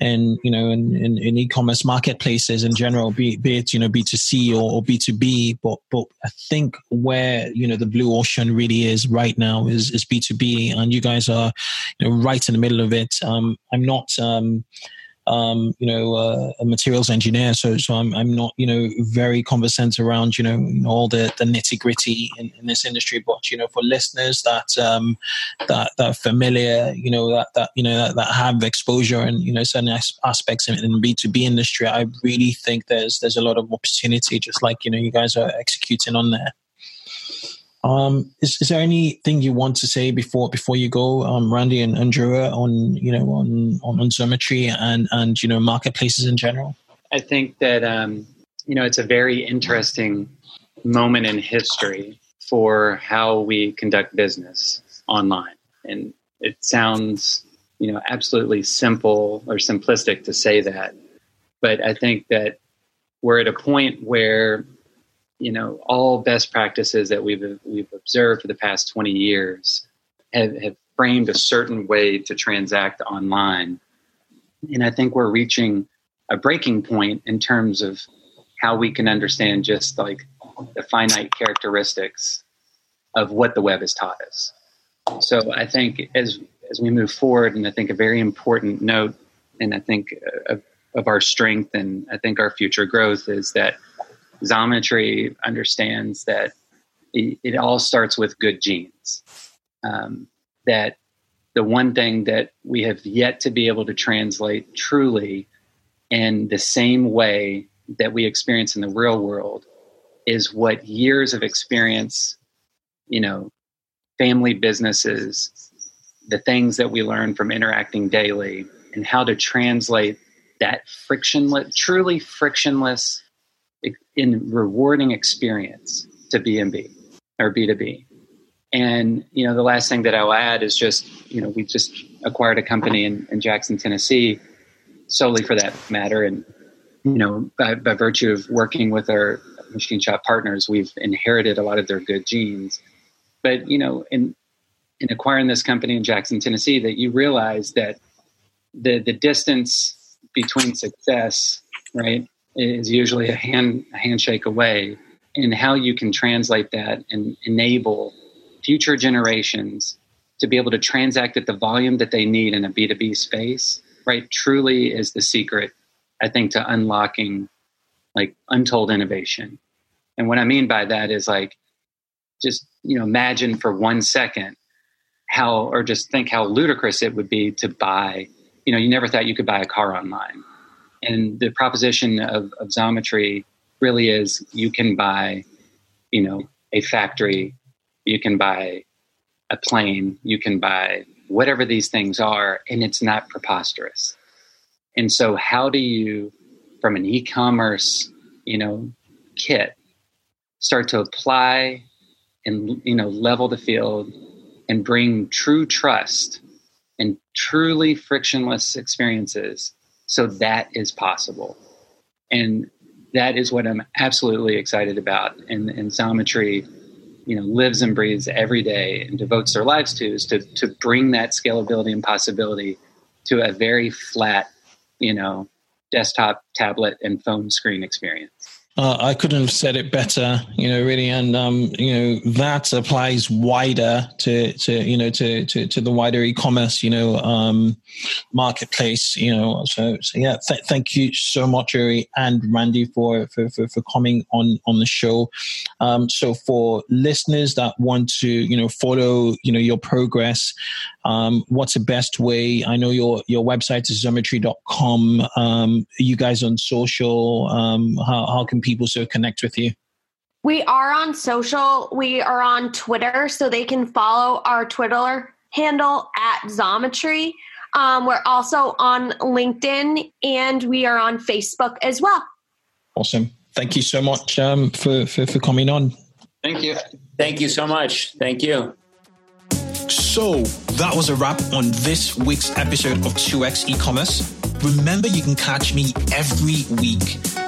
and 0.00 0.38
you 0.42 0.50
know, 0.50 0.70
in, 0.70 0.96
in, 0.96 1.18
in 1.18 1.36
e-commerce 1.36 1.84
marketplaces 1.84 2.64
in 2.64 2.74
general, 2.74 3.10
be, 3.10 3.36
be 3.36 3.58
it 3.58 3.74
you 3.74 3.78
know 3.78 3.90
B2C 3.90 4.54
or, 4.54 4.72
or 4.72 4.82
B2B. 4.82 5.58
But 5.62 5.80
but 5.90 6.04
I 6.24 6.30
think 6.48 6.76
where 6.88 7.52
you 7.52 7.66
know 7.66 7.76
the 7.76 7.84
blue 7.84 8.16
ocean 8.16 8.56
really 8.56 8.86
is 8.86 9.06
right 9.06 9.36
now 9.36 9.66
is 9.66 9.90
is 9.90 10.06
B2B, 10.06 10.74
and 10.74 10.94
you 10.94 11.02
guys 11.02 11.28
are 11.28 11.52
you 11.98 12.08
know 12.08 12.16
right 12.16 12.48
in 12.48 12.54
the 12.54 12.60
middle 12.60 12.80
of 12.80 12.94
it. 12.94 13.16
Um, 13.22 13.58
I'm 13.70 13.84
not. 13.84 14.08
Um, 14.18 14.64
um, 15.26 15.72
you 15.78 15.86
know, 15.86 16.14
uh, 16.14 16.52
a 16.60 16.64
materials 16.64 17.08
engineer. 17.08 17.54
So, 17.54 17.76
so 17.76 17.94
I'm, 17.94 18.14
I'm 18.14 18.34
not, 18.34 18.52
you 18.56 18.66
know, 18.66 18.88
very 19.00 19.42
conversant 19.42 19.98
around, 19.98 20.36
you 20.36 20.44
know, 20.44 20.88
all 20.88 21.08
the, 21.08 21.32
the 21.38 21.44
nitty 21.44 21.78
gritty 21.78 22.30
in, 22.38 22.52
in, 22.58 22.66
this 22.66 22.84
industry. 22.84 23.22
But, 23.24 23.50
you 23.50 23.56
know, 23.56 23.68
for 23.68 23.82
listeners 23.82 24.42
that, 24.42 24.76
um, 24.78 25.16
that, 25.68 25.92
that 25.98 26.16
familiar, 26.16 26.92
you 26.96 27.10
know, 27.10 27.30
that, 27.30 27.48
that, 27.54 27.70
you 27.76 27.82
know, 27.82 27.96
that, 27.96 28.16
that 28.16 28.32
have 28.32 28.62
exposure 28.62 29.20
and, 29.20 29.42
you 29.42 29.52
know, 29.52 29.62
certain 29.62 29.96
aspects 30.24 30.68
in, 30.68 30.82
in 30.82 31.00
B2B 31.00 31.42
industry, 31.42 31.86
I 31.86 32.06
really 32.22 32.52
think 32.52 32.86
there's, 32.86 33.20
there's 33.20 33.36
a 33.36 33.42
lot 33.42 33.58
of 33.58 33.72
opportunity, 33.72 34.38
just 34.38 34.62
like, 34.62 34.84
you 34.84 34.90
know, 34.90 34.98
you 34.98 35.12
guys 35.12 35.36
are 35.36 35.52
executing 35.58 36.16
on 36.16 36.30
there. 36.30 36.52
Um, 37.84 38.30
is, 38.40 38.58
is 38.60 38.68
there 38.68 38.80
anything 38.80 39.42
you 39.42 39.52
want 39.52 39.76
to 39.76 39.86
say 39.86 40.12
before 40.12 40.48
before 40.48 40.76
you 40.76 40.88
go, 40.88 41.24
um, 41.24 41.52
Randy 41.52 41.80
and 41.80 41.98
Andrea, 41.98 42.50
on 42.50 42.94
you 42.94 43.10
know 43.10 43.32
on 43.32 43.80
on, 43.82 44.00
on 44.00 44.38
and 44.78 45.08
and 45.10 45.42
you 45.42 45.48
know 45.48 45.58
marketplaces 45.58 46.26
in 46.26 46.36
general? 46.36 46.76
I 47.12 47.18
think 47.18 47.58
that 47.58 47.82
um, 47.82 48.26
you 48.66 48.76
know 48.76 48.84
it's 48.84 48.98
a 48.98 49.02
very 49.02 49.44
interesting 49.44 50.28
moment 50.84 51.26
in 51.26 51.38
history 51.38 52.20
for 52.40 52.96
how 52.96 53.40
we 53.40 53.72
conduct 53.72 54.14
business 54.14 54.80
online, 55.08 55.56
and 55.84 56.14
it 56.40 56.56
sounds 56.60 57.44
you 57.80 57.92
know 57.92 58.00
absolutely 58.08 58.62
simple 58.62 59.42
or 59.46 59.56
simplistic 59.56 60.22
to 60.24 60.32
say 60.32 60.60
that, 60.60 60.94
but 61.60 61.84
I 61.84 61.94
think 61.94 62.28
that 62.28 62.58
we're 63.22 63.40
at 63.40 63.48
a 63.48 63.52
point 63.52 64.04
where 64.04 64.64
you 65.42 65.50
know 65.50 65.80
all 65.86 66.18
best 66.18 66.52
practices 66.52 67.08
that 67.08 67.24
we've 67.24 67.58
we've 67.64 67.92
observed 67.92 68.42
for 68.42 68.46
the 68.46 68.54
past 68.54 68.88
20 68.90 69.10
years 69.10 69.84
have, 70.32 70.56
have 70.62 70.76
framed 70.96 71.28
a 71.28 71.34
certain 71.34 71.86
way 71.88 72.18
to 72.18 72.34
transact 72.34 73.00
online. 73.02 73.80
And 74.72 74.84
i 74.84 74.90
think 74.90 75.16
we're 75.16 75.30
reaching 75.30 75.88
a 76.30 76.36
breaking 76.36 76.82
point 76.82 77.22
in 77.26 77.40
terms 77.40 77.82
of 77.82 78.00
how 78.60 78.76
we 78.76 78.92
can 78.92 79.08
understand 79.08 79.64
just 79.64 79.98
like 79.98 80.20
the 80.76 80.84
finite 80.84 81.30
characteristics 81.36 82.44
of 83.16 83.32
what 83.32 83.56
the 83.56 83.62
web 83.62 83.80
has 83.80 83.94
taught 83.94 84.20
us. 84.24 84.52
So 85.18 85.52
i 85.52 85.66
think 85.66 86.08
as 86.14 86.38
as 86.70 86.80
we 86.80 86.90
move 86.90 87.10
forward 87.10 87.56
and 87.56 87.66
i 87.66 87.72
think 87.72 87.90
a 87.90 87.94
very 87.94 88.20
important 88.20 88.80
note 88.80 89.14
and 89.60 89.74
i 89.74 89.80
think 89.80 90.14
uh, 90.24 90.54
of, 90.54 90.62
of 90.94 91.08
our 91.08 91.20
strength 91.20 91.70
and 91.74 92.06
i 92.12 92.16
think 92.16 92.38
our 92.38 92.52
future 92.52 92.86
growth 92.86 93.28
is 93.28 93.52
that 93.52 93.74
Xometry 94.42 95.34
understands 95.44 96.24
that 96.24 96.52
it, 97.12 97.38
it 97.42 97.56
all 97.56 97.78
starts 97.78 98.18
with 98.18 98.38
good 98.38 98.60
genes. 98.60 99.22
Um, 99.84 100.28
that 100.66 100.96
the 101.54 101.64
one 101.64 101.94
thing 101.94 102.24
that 102.24 102.52
we 102.64 102.82
have 102.82 103.04
yet 103.04 103.40
to 103.40 103.50
be 103.50 103.66
able 103.68 103.84
to 103.86 103.94
translate 103.94 104.74
truly 104.74 105.48
in 106.10 106.48
the 106.48 106.58
same 106.58 107.10
way 107.10 107.66
that 107.98 108.12
we 108.12 108.24
experience 108.24 108.76
in 108.76 108.82
the 108.82 108.88
real 108.88 109.20
world 109.20 109.64
is 110.26 110.54
what 110.54 110.86
years 110.86 111.34
of 111.34 111.42
experience, 111.42 112.36
you 113.08 113.20
know, 113.20 113.50
family 114.18 114.54
businesses, 114.54 115.50
the 116.28 116.38
things 116.38 116.76
that 116.76 116.90
we 116.90 117.02
learn 117.02 117.34
from 117.34 117.50
interacting 117.50 118.08
daily, 118.08 118.64
and 118.94 119.06
how 119.06 119.24
to 119.24 119.34
translate 119.34 120.18
that 120.60 120.88
frictionless, 120.88 121.74
truly 121.74 122.18
frictionless 122.18 123.21
in 124.16 124.50
rewarding 124.50 125.10
experience 125.10 126.06
to 126.30 126.38
B&B 126.38 126.90
or 127.38 127.52
B2B. 127.52 128.06
And, 128.72 129.24
you 129.32 129.46
know, 129.46 129.54
the 129.54 129.62
last 129.62 129.88
thing 129.88 130.02
that 130.02 130.14
I'll 130.14 130.32
add 130.32 130.62
is 130.62 130.76
just, 130.76 131.30
you 131.30 131.42
know, 131.42 131.50
we 131.50 131.64
just 131.64 131.92
acquired 132.24 132.58
a 132.58 132.62
company 132.62 133.04
in, 133.04 133.26
in 133.30 133.40
Jackson, 133.40 133.76
Tennessee, 133.76 134.40
solely 135.08 135.42
for 135.42 135.54
that 135.54 135.74
matter. 135.90 136.24
And, 136.24 136.44
you 137.04 137.18
know, 137.18 137.50
by, 137.58 137.74
by 137.74 137.94
virtue 137.94 138.32
of 138.32 138.46
working 138.48 138.90
with 138.90 139.10
our 139.10 139.42
machine 139.72 140.00
shop 140.00 140.24
partners, 140.24 140.68
we've 140.68 140.92
inherited 140.96 141.58
a 141.58 141.62
lot 141.62 141.78
of 141.78 141.86
their 141.86 142.00
good 142.00 142.26
genes. 142.26 142.80
But, 143.42 143.68
you 143.68 143.76
know, 143.76 144.04
in, 144.10 144.34
in 145.00 145.08
acquiring 145.10 145.48
this 145.48 145.62
company 145.62 145.96
in 145.96 146.04
Jackson, 146.04 146.40
Tennessee, 146.40 146.78
that 146.80 146.98
you 146.98 147.10
realize 147.10 147.72
that 147.72 147.98
the, 148.72 149.00
the 149.00 149.12
distance 149.12 150.16
between 150.34 150.74
success, 150.74 151.60
right, 151.92 152.26
is 152.56 152.90
usually 152.90 153.28
a 153.28 153.34
hand 153.34 153.84
a 153.94 153.98
handshake 153.98 154.46
away 154.46 154.98
and 155.34 155.54
how 155.54 155.74
you 155.74 155.94
can 155.94 156.12
translate 156.12 156.70
that 156.72 157.04
and 157.10 157.36
enable 157.44 158.12
future 158.62 158.96
generations 158.96 159.98
to 160.40 160.46
be 160.46 160.56
able 160.56 160.70
to 160.70 160.78
transact 160.78 161.36
at 161.36 161.46
the 161.46 161.52
volume 161.52 161.98
that 161.98 162.10
they 162.10 162.24
need 162.24 162.52
in 162.52 162.64
a 162.64 162.70
B2B 162.70 163.16
space, 163.16 163.80
right, 164.06 164.28
truly 164.30 164.92
is 164.92 165.12
the 165.12 165.22
secret, 165.22 165.70
I 166.20 166.28
think, 166.28 166.50
to 166.52 166.72
unlocking 166.72 167.48
like 168.14 168.34
untold 168.50 168.90
innovation. 168.90 169.58
And 170.18 170.28
what 170.28 170.38
I 170.38 170.44
mean 170.44 170.68
by 170.68 170.84
that 170.84 171.10
is 171.10 171.26
like 171.26 171.56
just, 172.42 172.66
you 172.82 172.98
know, 172.98 173.04
imagine 173.04 173.56
for 173.56 173.72
one 173.72 174.02
second 174.02 174.56
how 175.28 175.68
or 175.68 175.82
just 175.82 176.10
think 176.10 176.28
how 176.28 176.44
ludicrous 176.44 177.02
it 177.02 177.14
would 177.14 177.28
be 177.28 177.52
to 177.52 177.68
buy, 177.68 178.26
you 178.66 178.72
know, 178.72 178.78
you 178.78 178.88
never 178.88 179.08
thought 179.08 179.24
you 179.26 179.34
could 179.34 179.46
buy 179.46 179.60
a 179.60 179.64
car 179.64 179.96
online 179.96 180.44
and 181.02 181.40
the 181.40 181.50
proposition 181.50 182.20
of, 182.20 182.52
of 182.60 182.68
Xometry 182.68 183.44
really 183.80 184.10
is 184.10 184.44
you 184.52 184.70
can 184.70 184.96
buy, 184.96 185.44
you 186.10 186.22
know, 186.22 186.48
a 186.72 186.80
factory, 186.80 187.54
you 188.04 188.20
can 188.20 188.38
buy 188.38 188.84
a 189.50 189.56
plane, 189.56 190.18
you 190.22 190.38
can 190.38 190.58
buy 190.58 191.04
whatever 191.28 191.64
these 191.64 191.88
things 191.88 192.20
are, 192.20 192.60
and 192.68 192.82
it's 192.82 193.02
not 193.02 193.28
preposterous. 193.28 194.16
And 194.96 195.10
so, 195.10 195.36
how 195.36 195.70
do 195.70 195.78
you, 195.78 196.32
from 196.80 196.96
an 196.96 197.04
e-commerce, 197.04 198.10
you 198.44 198.58
know, 198.58 198.92
kit, 199.36 199.74
start 200.58 200.88
to 200.88 201.00
apply 201.00 201.82
and 202.46 202.80
you 202.84 202.94
know 202.94 203.08
level 203.08 203.48
the 203.48 203.58
field 203.58 204.12
and 204.68 204.84
bring 204.84 205.28
true 205.28 205.66
trust 205.66 206.40
and 206.98 207.16
truly 207.34 207.94
frictionless 207.94 208.76
experiences 208.76 209.72
so 210.12 210.26
that 210.26 210.68
is 210.74 210.92
possible. 210.92 211.56
And 212.30 212.70
that 213.14 213.38
is 213.38 213.50
what 213.50 213.66
I'm 213.66 213.82
absolutely 213.96 214.56
excited 214.56 214.98
about. 214.98 215.38
And, 215.48 215.70
and 215.70 215.90
you 217.24 217.34
know, 217.34 217.40
lives 217.42 217.80
and 217.80 217.94
breathes 217.94 218.28
every 218.28 218.62
day 218.62 219.06
and 219.08 219.18
devotes 219.18 219.54
their 219.54 219.64
lives 219.64 219.94
to 219.94 220.06
is 220.06 220.26
to, 220.26 220.40
to 220.56 220.68
bring 220.82 221.12
that 221.12 221.30
scalability 221.30 221.92
and 221.92 222.02
possibility 222.02 222.76
to 223.24 223.40
a 223.40 223.52
very 223.52 223.88
flat, 223.88 224.50
you 224.98 225.14
know, 225.14 225.48
desktop, 225.92 226.42
tablet, 226.54 226.98
and 227.02 227.24
phone 227.24 227.50
screen 227.50 227.82
experience. 227.82 228.41
Uh, 228.78 228.96
I 228.98 229.12
couldn't 229.12 229.38
have 229.38 229.50
said 229.50 229.76
it 229.76 229.92
better, 229.92 230.40
you 230.56 230.66
know, 230.66 230.82
really. 230.82 231.10
And, 231.10 231.36
um, 231.36 231.70
you 231.78 231.92
know, 231.92 232.20
that 232.32 232.72
applies 232.72 233.28
wider 233.28 234.08
to, 234.20 234.54
to, 234.54 234.72
you 234.72 234.96
know, 234.96 235.10
to, 235.10 235.44
to, 235.44 235.66
to 235.66 235.80
the 235.82 235.90
wider 235.90 236.22
e-commerce, 236.22 236.82
you 236.82 236.88
know, 236.88 237.16
um, 237.16 237.76
marketplace, 238.32 239.14
you 239.14 239.34
know, 239.34 239.66
so, 239.66 239.98
so 240.00 240.18
yeah, 240.18 240.36
th- 240.48 240.62
thank 240.64 240.96
you 240.96 241.12
so 241.12 241.46
much, 241.46 241.74
Uri 241.74 242.08
and 242.16 242.42
Randy 242.50 242.86
for, 242.86 243.26
for, 243.28 243.50
for, 243.50 243.68
for 243.68 243.82
coming 243.92 244.24
on, 244.32 244.58
on 244.66 244.78
the 244.78 244.86
show. 244.86 245.28
Um, 245.80 246.08
so 246.08 246.32
for 246.32 246.82
listeners 246.88 247.54
that 247.56 247.74
want 247.78 248.10
to, 248.20 248.28
you 248.28 248.56
know, 248.56 248.68
follow, 248.68 249.34
you 249.42 249.52
know, 249.52 249.58
your 249.58 249.78
progress, 249.78 250.54
um, 251.04 251.44
what's 251.48 251.74
the 251.74 251.80
best 251.80 252.20
way? 252.20 252.64
I 252.64 252.76
know 252.76 252.90
your, 252.90 253.22
your 253.26 253.44
website 253.44 253.90
is 253.90 254.04
xometry.com. 254.04 255.26
Um, 255.36 255.86
you 255.98 256.16
guys 256.16 256.42
on 256.42 256.58
social, 256.58 257.48
um, 257.48 257.96
how, 258.06 258.26
how 258.26 258.44
can 258.44 258.60
people 258.60 258.86
so 258.86 259.06
connect 259.06 259.42
with 259.42 259.58
you? 259.58 259.72
We 260.44 260.62
are 260.62 260.92
on 260.92 261.14
social. 261.14 261.88
We 261.92 262.20
are 262.20 262.42
on 262.42 262.72
Twitter, 262.72 263.28
so 263.28 263.48
they 263.48 263.64
can 263.64 263.86
follow 263.86 264.42
our 264.44 264.64
Twitter 264.64 265.32
handle 265.50 266.10
at 266.16 266.48
Xometry. 266.48 267.32
Um, 267.74 268.06
we're 268.06 268.22
also 268.26 268.74
on 268.78 269.12
LinkedIn 269.12 270.12
and 270.22 270.62
we 270.64 270.84
are 270.84 270.98
on 270.98 271.18
Facebook 271.18 271.76
as 271.82 272.02
well. 272.02 272.22
Awesome. 272.96 273.30
Thank 273.54 273.76
you 273.76 273.82
so 273.82 274.02
much 274.02 274.38
um, 274.38 274.70
for, 274.70 275.06
for, 275.06 275.26
for 275.26 275.38
coming 275.38 275.68
on. 275.68 275.92
Thank 276.42 276.62
you. 276.62 276.76
Thank 277.18 277.40
you 277.40 277.48
so 277.48 277.66
much. 277.66 278.14
Thank 278.14 278.42
you. 278.42 278.74
So 279.88 280.44
that 280.76 280.94
was 280.94 281.08
a 281.08 281.14
wrap 281.14 281.40
on 281.52 281.70
this 281.70 282.16
week's 282.16 282.50
episode 282.56 282.98
of 283.04 283.14
2x 283.14 283.68
e-commerce. 283.68 284.32
Remember, 284.62 285.08
you 285.08 285.22
can 285.22 285.34
catch 285.34 285.74
me 285.74 285.92
every 286.12 286.64
week 286.76 287.18